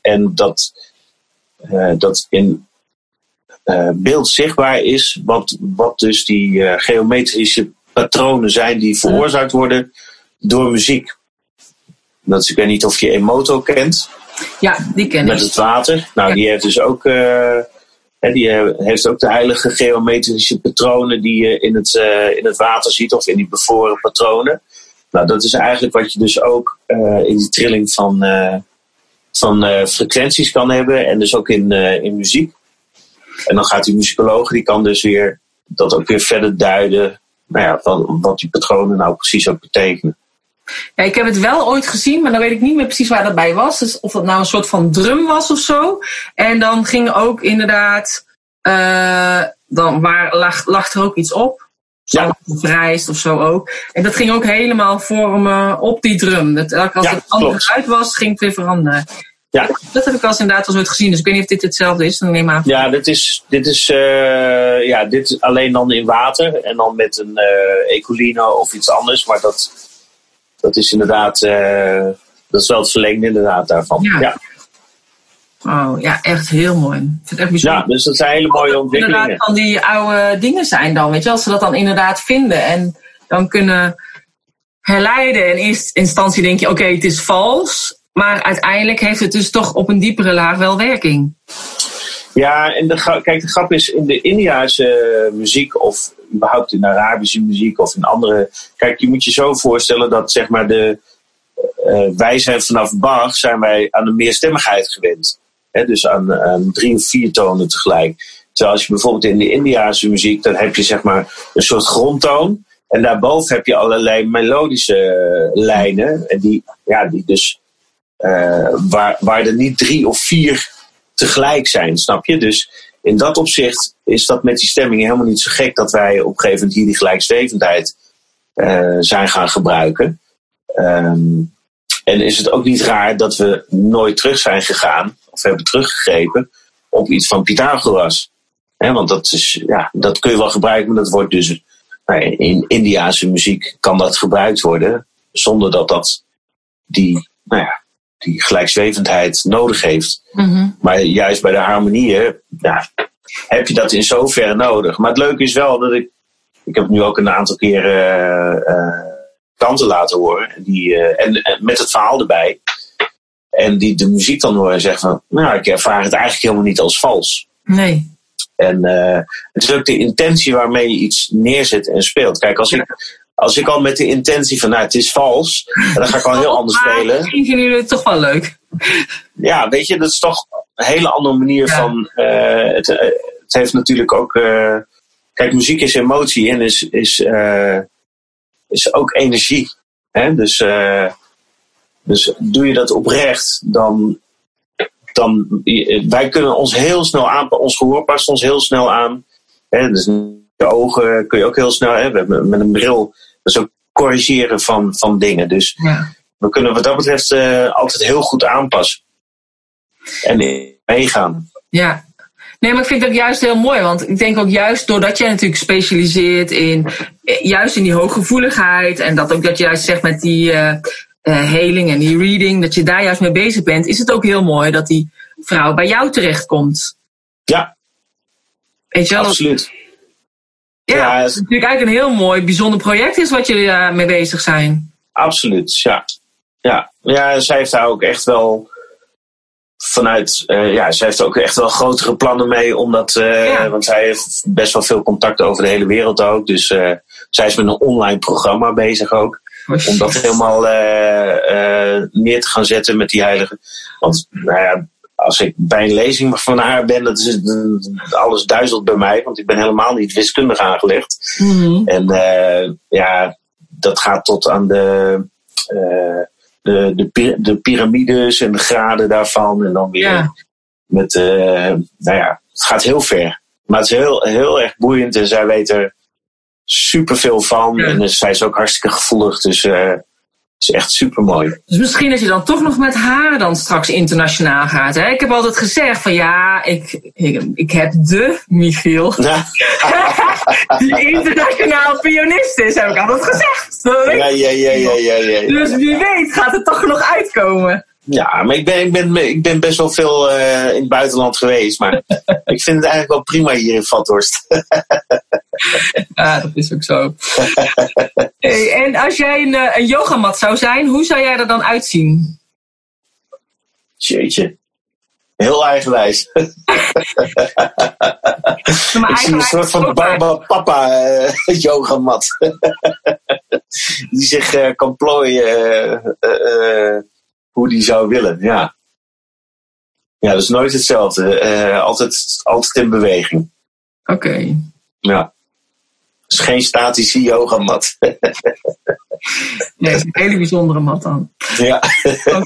en 0.00 0.34
dat, 0.34 0.72
dat 1.98 2.26
in 2.28 2.66
beeld 3.94 4.28
zichtbaar 4.28 4.80
is, 4.80 5.20
wat, 5.24 5.56
wat 5.60 5.98
dus 5.98 6.24
die 6.24 6.62
geometrische 6.78 7.70
patronen 7.92 8.50
zijn 8.50 8.78
die 8.78 8.98
veroorzaakt 8.98 9.52
worden 9.52 9.92
door 10.38 10.70
muziek. 10.70 11.16
Dat 12.22 12.42
is, 12.42 12.50
ik 12.50 12.56
weet 12.56 12.66
niet 12.66 12.84
of 12.84 13.00
je 13.00 13.10
Emoto 13.10 13.60
kent. 13.60 14.08
Ja, 14.60 14.78
die 14.94 15.06
ken 15.06 15.20
ik. 15.20 15.26
Met 15.26 15.40
het 15.40 15.54
water. 15.54 16.10
Nou, 16.14 16.28
Ja. 16.28 16.34
die 16.34 16.48
heeft 16.48 16.62
dus 16.62 16.80
ook, 16.80 17.04
die 18.20 18.50
eh, 18.50 18.86
heeft 18.86 19.08
ook 19.08 19.18
de 19.18 19.30
heilige 19.30 19.70
geometrische 19.70 20.60
patronen 20.60 21.22
die 21.22 21.44
je 21.44 21.58
in 21.58 21.74
het, 21.74 21.96
eh, 21.96 22.36
in 22.36 22.46
het 22.46 22.56
water 22.56 22.92
ziet, 22.92 23.12
of 23.12 23.26
in 23.26 23.36
die 23.36 23.48
bevroren 23.48 24.00
patronen. 24.00 24.62
Nou, 25.10 25.26
dat 25.26 25.44
is 25.44 25.52
eigenlijk 25.52 25.94
wat 25.94 26.12
je 26.12 26.18
dus 26.18 26.42
ook 26.42 26.78
eh, 26.86 27.24
in 27.24 27.36
die 27.36 27.48
trilling 27.48 27.92
van, 27.92 28.24
van 29.32 29.86
frequenties 29.88 30.50
kan 30.50 30.70
hebben. 30.70 31.06
En 31.06 31.18
dus 31.18 31.34
ook 31.34 31.48
in, 31.48 31.72
in 31.72 32.16
muziek. 32.16 32.52
En 33.46 33.54
dan 33.54 33.64
gaat 33.64 33.84
die 33.84 33.94
muzikoloog, 33.94 34.50
die 34.50 34.62
kan 34.62 34.84
dus 34.84 35.02
weer 35.02 35.40
dat 35.66 35.94
ook 35.94 36.06
weer 36.06 36.20
verder 36.20 36.56
duiden. 36.56 37.20
Nou 37.46 37.64
ja, 37.64 37.78
van 37.82 38.18
wat 38.20 38.38
die 38.38 38.50
patronen 38.50 38.96
nou 38.96 39.14
precies 39.14 39.48
ook 39.48 39.60
betekenen. 39.60 40.16
Ja, 40.94 41.04
ik 41.04 41.14
heb 41.14 41.26
het 41.26 41.38
wel 41.38 41.66
ooit 41.68 41.86
gezien, 41.86 42.22
maar 42.22 42.30
dan 42.32 42.40
weet 42.40 42.50
ik 42.50 42.60
niet 42.60 42.76
meer 42.76 42.84
precies 42.86 43.08
waar 43.08 43.24
dat 43.24 43.34
bij 43.34 43.54
was. 43.54 43.78
Dus 43.78 44.00
of 44.00 44.12
dat 44.12 44.24
nou 44.24 44.38
een 44.38 44.46
soort 44.46 44.68
van 44.68 44.90
drum 44.92 45.26
was 45.26 45.50
of 45.50 45.58
zo. 45.58 45.98
En 46.34 46.58
dan 46.58 46.84
ging 46.84 47.10
ook 47.12 47.42
inderdaad, 47.42 48.24
eh, 48.60 49.42
dan 49.66 50.00
waar, 50.00 50.36
lag, 50.36 50.66
lag 50.66 50.92
er 50.92 51.02
ook 51.02 51.16
iets 51.16 51.32
op. 51.32 51.64
Ja. 52.04 52.36
Of 52.46 52.62
rijst 52.62 53.08
of 53.08 53.16
zo 53.16 53.38
ook. 53.38 53.70
En 53.92 54.02
dat 54.02 54.16
ging 54.16 54.30
ook 54.30 54.44
helemaal 54.44 54.98
vormen 54.98 55.80
op 55.80 56.02
die 56.02 56.16
drum. 56.18 56.54
Dat, 56.54 56.72
elke- 56.72 56.96
als 56.98 57.06
Ja, 57.06 57.14
het 57.14 57.24
andere 57.28 57.50
klopt. 57.50 57.70
uit 57.70 57.86
was, 57.86 58.16
ging 58.16 58.30
het 58.30 58.40
weer 58.40 58.52
veranderen. 58.52 59.04
Ja. 59.50 59.66
Dat 59.92 60.04
heb 60.04 60.14
ik 60.14 60.22
eens 60.22 60.38
inderdaad 60.40 60.66
wel 60.66 60.76
eens 60.76 60.84
ooit 60.84 60.88
gezien. 60.96 61.10
Dus 61.10 61.18
ik 61.18 61.24
weet 61.24 61.34
niet 61.34 61.42
of 61.42 61.48
dit 61.48 61.62
hetzelfde 61.62 62.04
is. 62.06 62.18
Dan 62.18 62.30
neem 62.30 62.44
maar 62.44 62.54
aan. 62.54 62.62
Ja, 62.64 62.88
dit 62.88 63.06
is, 63.06 63.44
dit 63.48 63.66
is, 63.66 63.90
eh, 63.90 64.86
ja, 64.86 65.04
dit 65.04 65.30
is 65.30 65.40
alleen 65.40 65.72
dan 65.72 65.92
in 65.92 66.04
water 66.04 66.64
en 66.64 66.76
dan 66.76 66.96
met 66.96 67.18
een 67.18 67.38
Ecolino 67.88 68.50
of 68.50 68.72
iets 68.72 68.90
anders. 68.90 69.26
Maar 69.26 69.40
dat, 69.40 69.72
dat 70.66 70.76
is 70.76 70.92
inderdaad, 70.92 71.42
eh, 71.42 72.04
dat 72.50 72.60
is 72.60 72.68
wel 72.68 72.80
het 72.80 72.90
verlengde 72.90 73.26
inderdaad 73.26 73.68
daarvan. 73.68 74.02
Ja. 74.02 74.20
Ja, 74.20 74.36
Oh, 75.64 76.00
ja, 76.00 76.18
echt 76.22 76.48
heel 76.48 76.76
mooi. 76.76 76.98
Ik 76.98 77.04
vind 77.04 77.30
het 77.30 77.38
echt 77.38 77.50
bijzonder. 77.50 77.80
ja 77.80 77.86
dus 77.86 78.04
dat 78.04 78.16
zijn 78.16 78.30
hele 78.32 78.48
mooie 78.48 78.78
ontwikkelingen. 78.80 79.20
inderdaad 79.20 79.46
van 79.46 79.54
die 79.54 79.80
oude 79.80 80.38
dingen 80.38 80.64
zijn 80.64 80.94
dan. 80.94 81.10
Weet 81.10 81.22
je, 81.22 81.30
als 81.30 81.42
ze 81.42 81.50
dat 81.50 81.60
dan 81.60 81.74
inderdaad 81.74 82.20
vinden 82.20 82.64
en 82.64 82.96
dan 83.28 83.48
kunnen 83.48 83.94
herleiden. 84.80 85.50
In 85.50 85.56
eerste 85.56 86.00
instantie 86.00 86.42
denk 86.42 86.60
je, 86.60 86.70
oké, 86.70 86.84
het 86.84 87.04
is 87.04 87.22
vals. 87.22 88.00
Maar 88.12 88.42
uiteindelijk 88.42 89.00
heeft 89.00 89.20
het 89.20 89.32
dus 89.32 89.50
toch 89.50 89.74
op 89.74 89.88
een 89.88 89.98
diepere 89.98 90.32
laag 90.32 90.56
wel 90.58 90.76
werking. 90.76 91.34
Ja, 92.36 92.74
en 92.74 92.88
de, 92.88 93.20
kijk, 93.22 93.40
de 93.40 93.48
grap 93.48 93.72
is 93.72 93.88
in 93.88 94.06
de 94.06 94.20
Indiase 94.20 95.30
muziek 95.32 95.82
of 95.82 96.14
überhaupt 96.34 96.72
in 96.72 96.84
Arabische 96.84 97.40
muziek 97.40 97.78
of 97.78 97.96
in 97.96 98.02
andere. 98.02 98.50
Kijk, 98.76 99.00
je 99.00 99.08
moet 99.08 99.24
je 99.24 99.30
zo 99.30 99.54
voorstellen 99.54 100.10
dat 100.10 100.32
zeg 100.32 100.48
maar 100.48 100.68
de. 100.68 100.98
eh, 101.86 102.08
wij 102.16 102.38
zijn 102.38 102.62
vanaf 102.62 102.98
Bach 102.98 103.36
zijn 103.36 103.60
wij 103.60 103.88
aan 103.90 104.04
de 104.04 104.12
meerstemmigheid 104.12 104.88
gewend. 104.88 105.40
Dus 105.70 106.06
aan, 106.06 106.70
drie 106.72 106.94
of 106.94 107.06
vier 107.06 107.32
tonen 107.32 107.68
tegelijk. 107.68 108.44
Terwijl 108.52 108.76
als 108.76 108.86
je 108.86 108.92
bijvoorbeeld 108.92 109.24
in 109.24 109.38
de 109.38 109.50
Indiase 109.50 110.08
muziek, 110.08 110.42
dan 110.42 110.54
heb 110.54 110.76
je 110.76 110.82
zeg 110.82 111.02
maar 111.02 111.50
een 111.54 111.62
soort 111.62 111.86
grondtoon. 111.86 112.64
En 112.88 113.02
daarboven 113.02 113.56
heb 113.56 113.66
je 113.66 113.76
allerlei 113.76 114.26
melodische 114.26 114.96
eh, 114.96 115.62
lijnen. 115.62 116.28
En 116.28 116.38
die, 116.38 116.64
ja, 116.84 117.06
die 117.06 117.22
dus, 117.26 117.60
eh, 118.16 118.68
waar, 118.88 119.16
waar 119.20 119.46
er 119.46 119.54
niet 119.54 119.78
drie 119.78 120.08
of 120.08 120.18
vier 120.18 120.74
tegelijk 121.16 121.68
zijn, 121.68 121.96
snap 121.96 122.26
je? 122.26 122.38
Dus 122.38 122.70
in 123.02 123.16
dat 123.16 123.36
opzicht 123.36 123.94
is 124.04 124.26
dat 124.26 124.42
met 124.42 124.56
die 124.56 124.68
stemming 124.68 125.02
helemaal 125.02 125.26
niet 125.26 125.40
zo 125.40 125.50
gek 125.50 125.74
dat 125.74 125.90
wij 125.90 126.20
op 126.20 126.32
een 126.32 126.40
gegeven 126.40 126.58
moment 126.58 126.74
hier 126.74 126.86
die 126.86 126.96
gelijkstevendheid 126.96 127.96
eh, 128.54 128.96
zijn 129.00 129.28
gaan 129.28 129.48
gebruiken. 129.48 130.20
Ehm, 130.66 131.40
en 132.04 132.20
is 132.20 132.38
het 132.38 132.50
ook 132.50 132.64
niet 132.64 132.80
raar 132.80 133.16
dat 133.16 133.36
we 133.36 133.64
nooit 133.68 134.16
terug 134.16 134.38
zijn 134.38 134.62
gegaan, 134.62 135.16
of 135.30 135.42
hebben 135.42 135.64
teruggegrepen, 135.64 136.50
op 136.88 137.08
iets 137.08 137.26
van 137.26 137.42
Pythagoras. 137.42 138.30
Want 138.76 139.08
dat, 139.08 139.32
is, 139.32 139.62
ja, 139.66 139.90
dat 139.92 140.18
kun 140.18 140.30
je 140.30 140.36
wel 140.36 140.50
gebruiken, 140.50 140.92
maar 140.92 141.02
dat 141.02 141.12
wordt 141.12 141.30
dus 141.30 141.62
nou, 142.06 142.20
in 142.20 142.64
Indiase 142.66 143.30
muziek 143.30 143.76
kan 143.80 143.98
dat 143.98 144.18
gebruikt 144.18 144.60
worden, 144.60 145.06
zonder 145.32 145.70
dat 145.70 145.88
dat 145.88 146.24
die, 146.86 147.28
nou 147.42 147.62
ja, 147.62 147.84
die 148.18 148.44
gelijkzwevendheid 148.44 149.44
nodig 149.44 149.82
heeft. 149.82 150.22
Maar 150.80 151.02
juist 151.02 151.42
bij 151.42 151.52
de 151.52 151.58
harmonieën 151.58 152.34
ja, 152.58 152.88
heb 153.48 153.68
je 153.68 153.74
dat 153.74 153.92
in 153.92 154.02
zoverre 154.02 154.54
nodig. 154.54 154.98
Maar 154.98 155.08
het 155.08 155.18
leuke 155.18 155.42
is 155.42 155.52
wel 155.52 155.78
dat 155.78 155.92
ik. 155.92 156.10
Ik 156.64 156.74
heb 156.74 156.88
nu 156.88 157.02
ook 157.02 157.18
een 157.18 157.30
aantal 157.30 157.56
keren 157.56 158.62
eh 158.66 159.14
kanten 159.56 159.86
laten 159.86 160.18
horen. 160.18 160.52
Die, 160.56 160.94
eh, 160.94 161.26
en, 161.26 161.42
en 161.42 161.64
met 161.64 161.78
het 161.78 161.90
verhaal 161.90 162.20
erbij. 162.20 162.60
En 163.50 163.78
die 163.78 163.96
de 163.96 164.08
muziek 164.08 164.40
dan 164.40 164.56
horen 164.56 164.72
en 164.72 164.80
zeggen 164.80 165.00
van. 165.00 165.22
Nou, 165.28 165.58
ik 165.58 165.66
ervaar 165.66 166.02
het 166.02 166.12
eigenlijk 166.12 166.42
helemaal 166.42 166.64
niet 166.64 166.80
als 166.80 166.98
vals. 166.98 167.48
Nee. 167.64 168.14
En 168.56 168.84
eh, 168.84 169.20
het 169.52 169.62
is 169.62 169.72
ook 169.72 169.84
de 169.84 169.98
intentie 169.98 170.54
waarmee 170.54 170.90
je 170.90 170.96
iets 170.96 171.28
neerzet 171.28 171.88
en 171.88 172.02
speelt. 172.02 172.38
Kijk, 172.38 172.58
als 172.58 172.72
ik, 172.72 172.84
als 173.36 173.56
ik 173.56 173.68
al 173.68 173.80
met 173.80 173.96
de 173.96 174.06
intentie 174.06 174.60
van, 174.60 174.70
nou, 174.70 174.82
het 174.82 174.94
is 174.94 175.12
vals, 175.12 175.64
dan 175.94 176.06
ga 176.06 176.18
ik 176.18 176.24
al 176.24 176.38
heel 176.38 176.56
anders 176.56 176.78
spelen. 176.78 177.16
misschien 177.16 177.44
vinden 177.44 177.64
jullie 177.64 177.78
het 177.80 177.88
toch 177.88 178.02
wel 178.04 178.20
leuk. 178.20 178.58
Ja, 179.32 179.68
weet 179.68 179.86
je, 179.86 179.98
dat 179.98 180.10
is 180.10 180.18
toch 180.18 180.46
een 180.74 180.84
hele 180.84 181.08
andere 181.10 181.36
manier 181.36 181.66
Ja. 181.66 181.76
van. 181.76 182.10
eh, 182.14 182.74
het, 182.74 182.88
eh, 182.88 182.98
het 183.42 183.52
heeft 183.54 183.72
natuurlijk 183.72 184.12
ook. 184.12 184.34
eh, 184.34 184.76
kijk, 185.32 185.52
muziek 185.52 185.80
is 185.80 185.94
emotie 185.94 186.50
en 186.50 186.60
is, 186.60 186.82
is, 186.82 187.18
is 188.68 188.92
ook 188.94 189.14
energie. 189.14 189.70
Hè? 190.10 190.34
Dus, 190.34 190.64
dus 192.02 192.32
doe 192.38 192.66
je 192.66 192.74
dat 192.74 192.90
oprecht, 192.90 193.60
dan. 193.64 194.18
dan 195.12 195.46
wij 196.08 196.28
kunnen 196.28 196.56
ons 196.56 196.74
heel 196.76 197.04
snel 197.04 197.30
aanpassen. 197.30 197.60
Ons 197.60 197.76
gehoor 197.76 198.04
past 198.04 198.28
ons 198.28 198.42
heel 198.42 198.60
snel 198.60 198.92
aan. 198.92 199.24
Hè? 199.68 199.88
Dus 199.90 200.06
je 200.56 200.66
ogen 200.72 201.26
kun 201.28 201.38
je 201.38 201.44
ook 201.44 201.56
heel 201.56 201.70
snel. 201.70 201.92
Hebben 201.92 202.48
met 202.48 202.60
een 202.60 202.72
bril. 202.72 203.14
Dat 203.42 203.54
is 203.54 203.58
ook 203.58 203.68
corrigeren 203.92 204.60
van, 204.60 204.96
van 204.98 205.18
dingen. 205.18 205.48
Dus 205.48 205.76
Ja. 205.82 206.12
we 206.38 206.48
kunnen 206.48 206.74
wat 206.74 206.84
dat 206.84 206.96
betreft 206.96 207.30
eh, 207.30 207.74
altijd 207.74 208.02
heel 208.04 208.22
goed 208.22 208.44
aanpassen. 208.44 209.00
En 210.22 210.36
meegaan. 210.84 211.50
Ja. 211.68 212.04
Nee, 212.60 212.72
maar 212.72 212.80
ik 212.82 212.86
vind 212.88 213.04
ook 213.04 213.12
juist 213.12 213.40
heel 213.40 213.54
mooi. 213.56 213.80
Want 213.80 214.08
ik 214.08 214.18
denk 214.18 214.38
ook 214.38 214.48
juist 214.48 214.86
doordat 214.86 215.18
jij 215.18 215.28
natuurlijk 215.28 215.60
specialiseert 215.60 216.50
in... 216.50 216.86
eh, 217.24 217.40
Juist 217.44 217.76
in 217.76 217.82
die 217.82 217.92
hooggevoeligheid. 217.92 218.98
En 219.00 219.14
dat 219.14 219.32
ook 219.32 219.42
dat 219.42 219.58
je 219.58 219.64
juist 219.64 219.84
zegt 219.84 220.02
met 220.02 220.20
die 220.20 220.52
eh, 220.52 220.74
heling 221.22 221.90
en 221.90 221.98
die 221.98 222.18
reading. 222.18 222.62
Dat 222.62 222.74
je 222.74 222.82
daar 222.82 223.02
juist 223.02 223.20
mee 223.20 223.32
bezig 223.32 223.62
bent. 223.62 223.86
Is 223.86 223.98
het 223.98 224.10
ook 224.10 224.24
heel 224.24 224.42
mooi 224.42 224.70
dat 224.70 224.86
die 224.86 225.10
vrouw 225.40 225.74
bij 225.74 225.86
jou 225.86 226.10
terechtkomt. 226.10 226.96
Ja, 227.44 227.76
Weet 228.88 229.08
je 229.08 229.14
wel? 229.14 229.24
absoluut. 229.24 229.70
Ja, 230.86 230.96
Ja, 230.96 231.18
het 231.20 231.30
is 231.30 231.36
natuurlijk 231.36 231.64
eigenlijk 231.64 231.96
een 231.96 232.06
heel 232.06 232.16
mooi, 232.16 232.42
bijzonder 232.42 232.78
project 232.78 233.16
is 233.18 233.30
wat 233.30 233.46
jullie 233.46 233.66
daar 233.66 233.94
mee 233.94 234.06
bezig 234.06 234.40
zijn. 234.40 234.92
Absoluut, 235.12 235.80
ja. 235.80 236.04
Ja, 236.60 236.92
ja 237.00 237.40
zij 237.40 237.56
heeft 237.56 237.70
daar 237.70 237.86
ook 237.86 238.02
echt 238.02 238.24
wel 238.24 238.70
vanuit, 239.76 240.42
eh, 240.46 240.72
ja, 240.72 240.92
zij 240.92 241.06
heeft 241.06 241.22
ook 241.22 241.36
echt 241.36 241.54
wel 241.56 241.68
grotere 241.68 242.16
plannen 242.16 242.48
mee, 242.48 242.76
omdat, 242.76 243.16
eh, 243.16 243.44
Ja. 243.52 243.68
want 243.68 243.84
zij 243.84 244.04
heeft 244.04 244.42
best 244.46 244.72
wel 244.72 244.82
veel 244.82 245.02
contact 245.02 245.40
over 245.40 245.62
de 245.64 245.68
hele 245.70 245.86
wereld 245.86 246.20
ook. 246.22 246.46
Dus 246.46 246.70
eh, 246.70 246.92
zij 247.30 247.46
is 247.46 247.54
met 247.54 247.66
een 247.66 247.80
online 247.80 248.18
programma 248.18 248.72
bezig 248.72 249.12
ook. 249.12 249.40
Oh, 249.66 249.88
om 249.88 249.98
dat 249.98 250.12
helemaal 250.12 250.68
eh, 250.68 251.96
eh, 251.96 252.02
neer 252.12 252.40
te 252.40 252.48
gaan 252.48 252.64
zetten 252.64 252.96
met 252.96 253.08
die 253.08 253.22
heilige. 253.22 253.58
Want 254.00 254.26
nou 254.30 254.60
ja, 254.60 254.86
als 255.16 255.40
ik 255.40 255.54
bij 255.56 255.84
een 255.84 255.94
lezing 255.94 256.40
van 256.40 256.58
haar 256.58 256.84
ben, 256.84 257.04
dat 257.04 257.18
is, 257.18 257.40
alles 258.10 258.44
duizelt 258.44 258.84
bij 258.84 258.96
mij, 258.96 259.22
want 259.24 259.38
ik 259.38 259.46
ben 259.46 259.58
helemaal 259.58 259.94
niet 259.94 260.12
wiskundig 260.12 260.58
aangelegd. 260.58 261.36
Mhm. 261.38 261.88
En 261.88 262.10
eh, 262.10 262.70
ja, 262.88 263.38
dat 263.68 264.00
gaat 264.00 264.24
tot 264.24 264.48
aan 264.48 264.68
de, 264.68 265.26
eh, 265.66 266.26
de, 266.62 267.34
de, 267.38 267.56
piramides 267.62 268.40
en 268.40 268.52
de 268.52 268.58
graden 268.58 269.08
daarvan. 269.08 269.64
En 269.64 269.72
dan 269.72 269.90
weer 269.90 270.02
Ja. 270.02 270.32
met, 270.86 271.14
eh, 271.14 271.74
nou 271.98 272.16
ja, 272.16 272.40
het 272.50 272.62
gaat 272.62 272.82
heel 272.82 273.00
ver. 273.00 273.40
Maar 273.64 273.80
het 273.80 273.90
is 273.90 273.98
heel, 273.98 274.22
heel 274.22 274.60
erg 274.60 274.76
boeiend 274.76 275.16
en 275.16 275.26
zij 275.26 275.46
weet 275.46 275.70
er 275.70 275.94
superveel 276.64 277.40
van. 277.40 277.76
Ja. 277.76 277.84
En 277.86 277.98
dus 277.98 278.18
zij 278.18 278.30
is 278.30 278.42
ook 278.42 278.56
hartstikke 278.56 278.96
gevoelig, 278.96 279.40
dus 279.40 279.64
eh, 279.64 279.92
is 280.58 280.70
echt 280.70 280.90
super 280.90 281.22
mooi. 281.22 281.56
Dus 281.64 281.78
misschien 281.78 282.10
dat 282.10 282.20
je 282.20 282.26
dan 282.26 282.44
toch 282.44 282.62
nog 282.62 282.78
met 282.78 282.94
haar 282.94 283.38
dan 283.38 283.56
straks 283.56 283.88
internationaal 283.88 284.68
gaat. 284.68 284.94
Hè? 284.94 285.08
Ik 285.08 285.20
heb 285.20 285.30
altijd 285.30 285.56
gezegd 285.56 286.02
van 286.02 286.12
ja, 286.12 286.64
ik, 286.64 287.00
ik, 287.12 287.42
ik 287.54 287.70
heb 287.70 287.92
de 287.92 288.38
Michiel. 288.46 289.14
Die 290.78 291.10
internationaal 291.12 292.00
pianist 292.00 292.58
is, 292.58 292.74
heb 292.74 292.90
ik 292.90 292.98
altijd 292.98 293.24
gezegd. 293.24 293.80
Ja, 293.82 294.26
ja, 294.28 294.50
ja, 294.50 294.70
ja, 294.70 294.92
ja, 294.92 295.14
ja. 295.14 295.40
Dus 295.46 295.76
wie 295.76 295.96
weet 295.96 296.32
gaat 296.32 296.52
het 296.52 296.64
toch 296.64 296.86
nog 296.86 297.02
uitkomen. 297.14 297.84
Ja, 298.08 298.42
maar 298.42 298.56
ik 298.56 298.64
ben, 298.64 298.80
ik 298.80 298.92
ben, 298.92 299.16
ik 299.28 299.42
ben 299.42 299.60
best 299.60 299.78
wel 299.78 299.90
veel 299.90 300.30
uh, 300.30 300.74
in 300.74 300.80
het 300.80 300.88
buitenland 300.88 301.36
geweest. 301.36 301.80
Maar 301.80 302.02
ik 302.44 302.62
vind 302.62 302.76
het 302.76 302.84
eigenlijk 302.84 303.08
wel 303.08 303.22
prima 303.22 303.52
hier 303.52 303.74
in 303.74 303.82
Vathorst. 303.82 304.46
ja, 306.14 306.40
dat 306.40 306.50
is 306.54 306.72
ook 306.72 306.84
zo. 306.84 307.14
hey, 308.38 308.72
en 308.72 308.96
als 308.96 309.16
jij 309.16 309.42
een, 309.42 309.54
eh, 309.54 309.76
een 309.76 309.86
yogamat 309.86 310.38
zou 310.38 310.56
zijn, 310.56 310.86
hoe 310.86 311.04
zou 311.04 311.20
jij 311.20 311.38
er 311.38 311.46
dan 311.46 311.62
uitzien? 311.62 312.38
Jeetje. 313.96 314.56
Heel 315.36 315.66
eigenwijs. 315.66 316.30
ik 319.08 319.16
zie 319.16 319.32
een 319.32 319.40
soort 319.40 319.70
van 319.70 319.94
Barba 319.94 320.34
Papa 320.34 320.88
uh, 320.90 321.30
yogamat. 321.60 322.26
die 324.10 324.26
zich 324.26 324.54
uh, 324.54 324.74
kan 324.74 324.96
plooien 324.96 326.02
hoe 327.56 327.68
die 327.68 327.82
zou 327.82 328.08
willen. 328.08 328.38
Ja. 328.40 328.76
Ja, 330.18 330.32
dat 330.32 330.42
is 330.42 330.48
nooit 330.48 330.72
hetzelfde. 330.72 331.40
altijd, 331.80 332.40
altijd 332.42 332.84
in 332.84 332.90
beweging. 332.90 333.50
Oké. 334.04 334.56
Ja. 335.00 335.34
Het 336.22 336.32
is 336.32 336.40
geen 336.40 336.62
statische 336.62 337.22
yogamat. 337.22 337.96
nee, 339.76 339.92
het 339.92 339.94
is 339.94 340.04
een 340.04 340.08
hele 340.10 340.36
bijzondere 340.36 340.80
mat 340.80 341.02
dan. 341.02 341.32
Ja, 341.56 341.82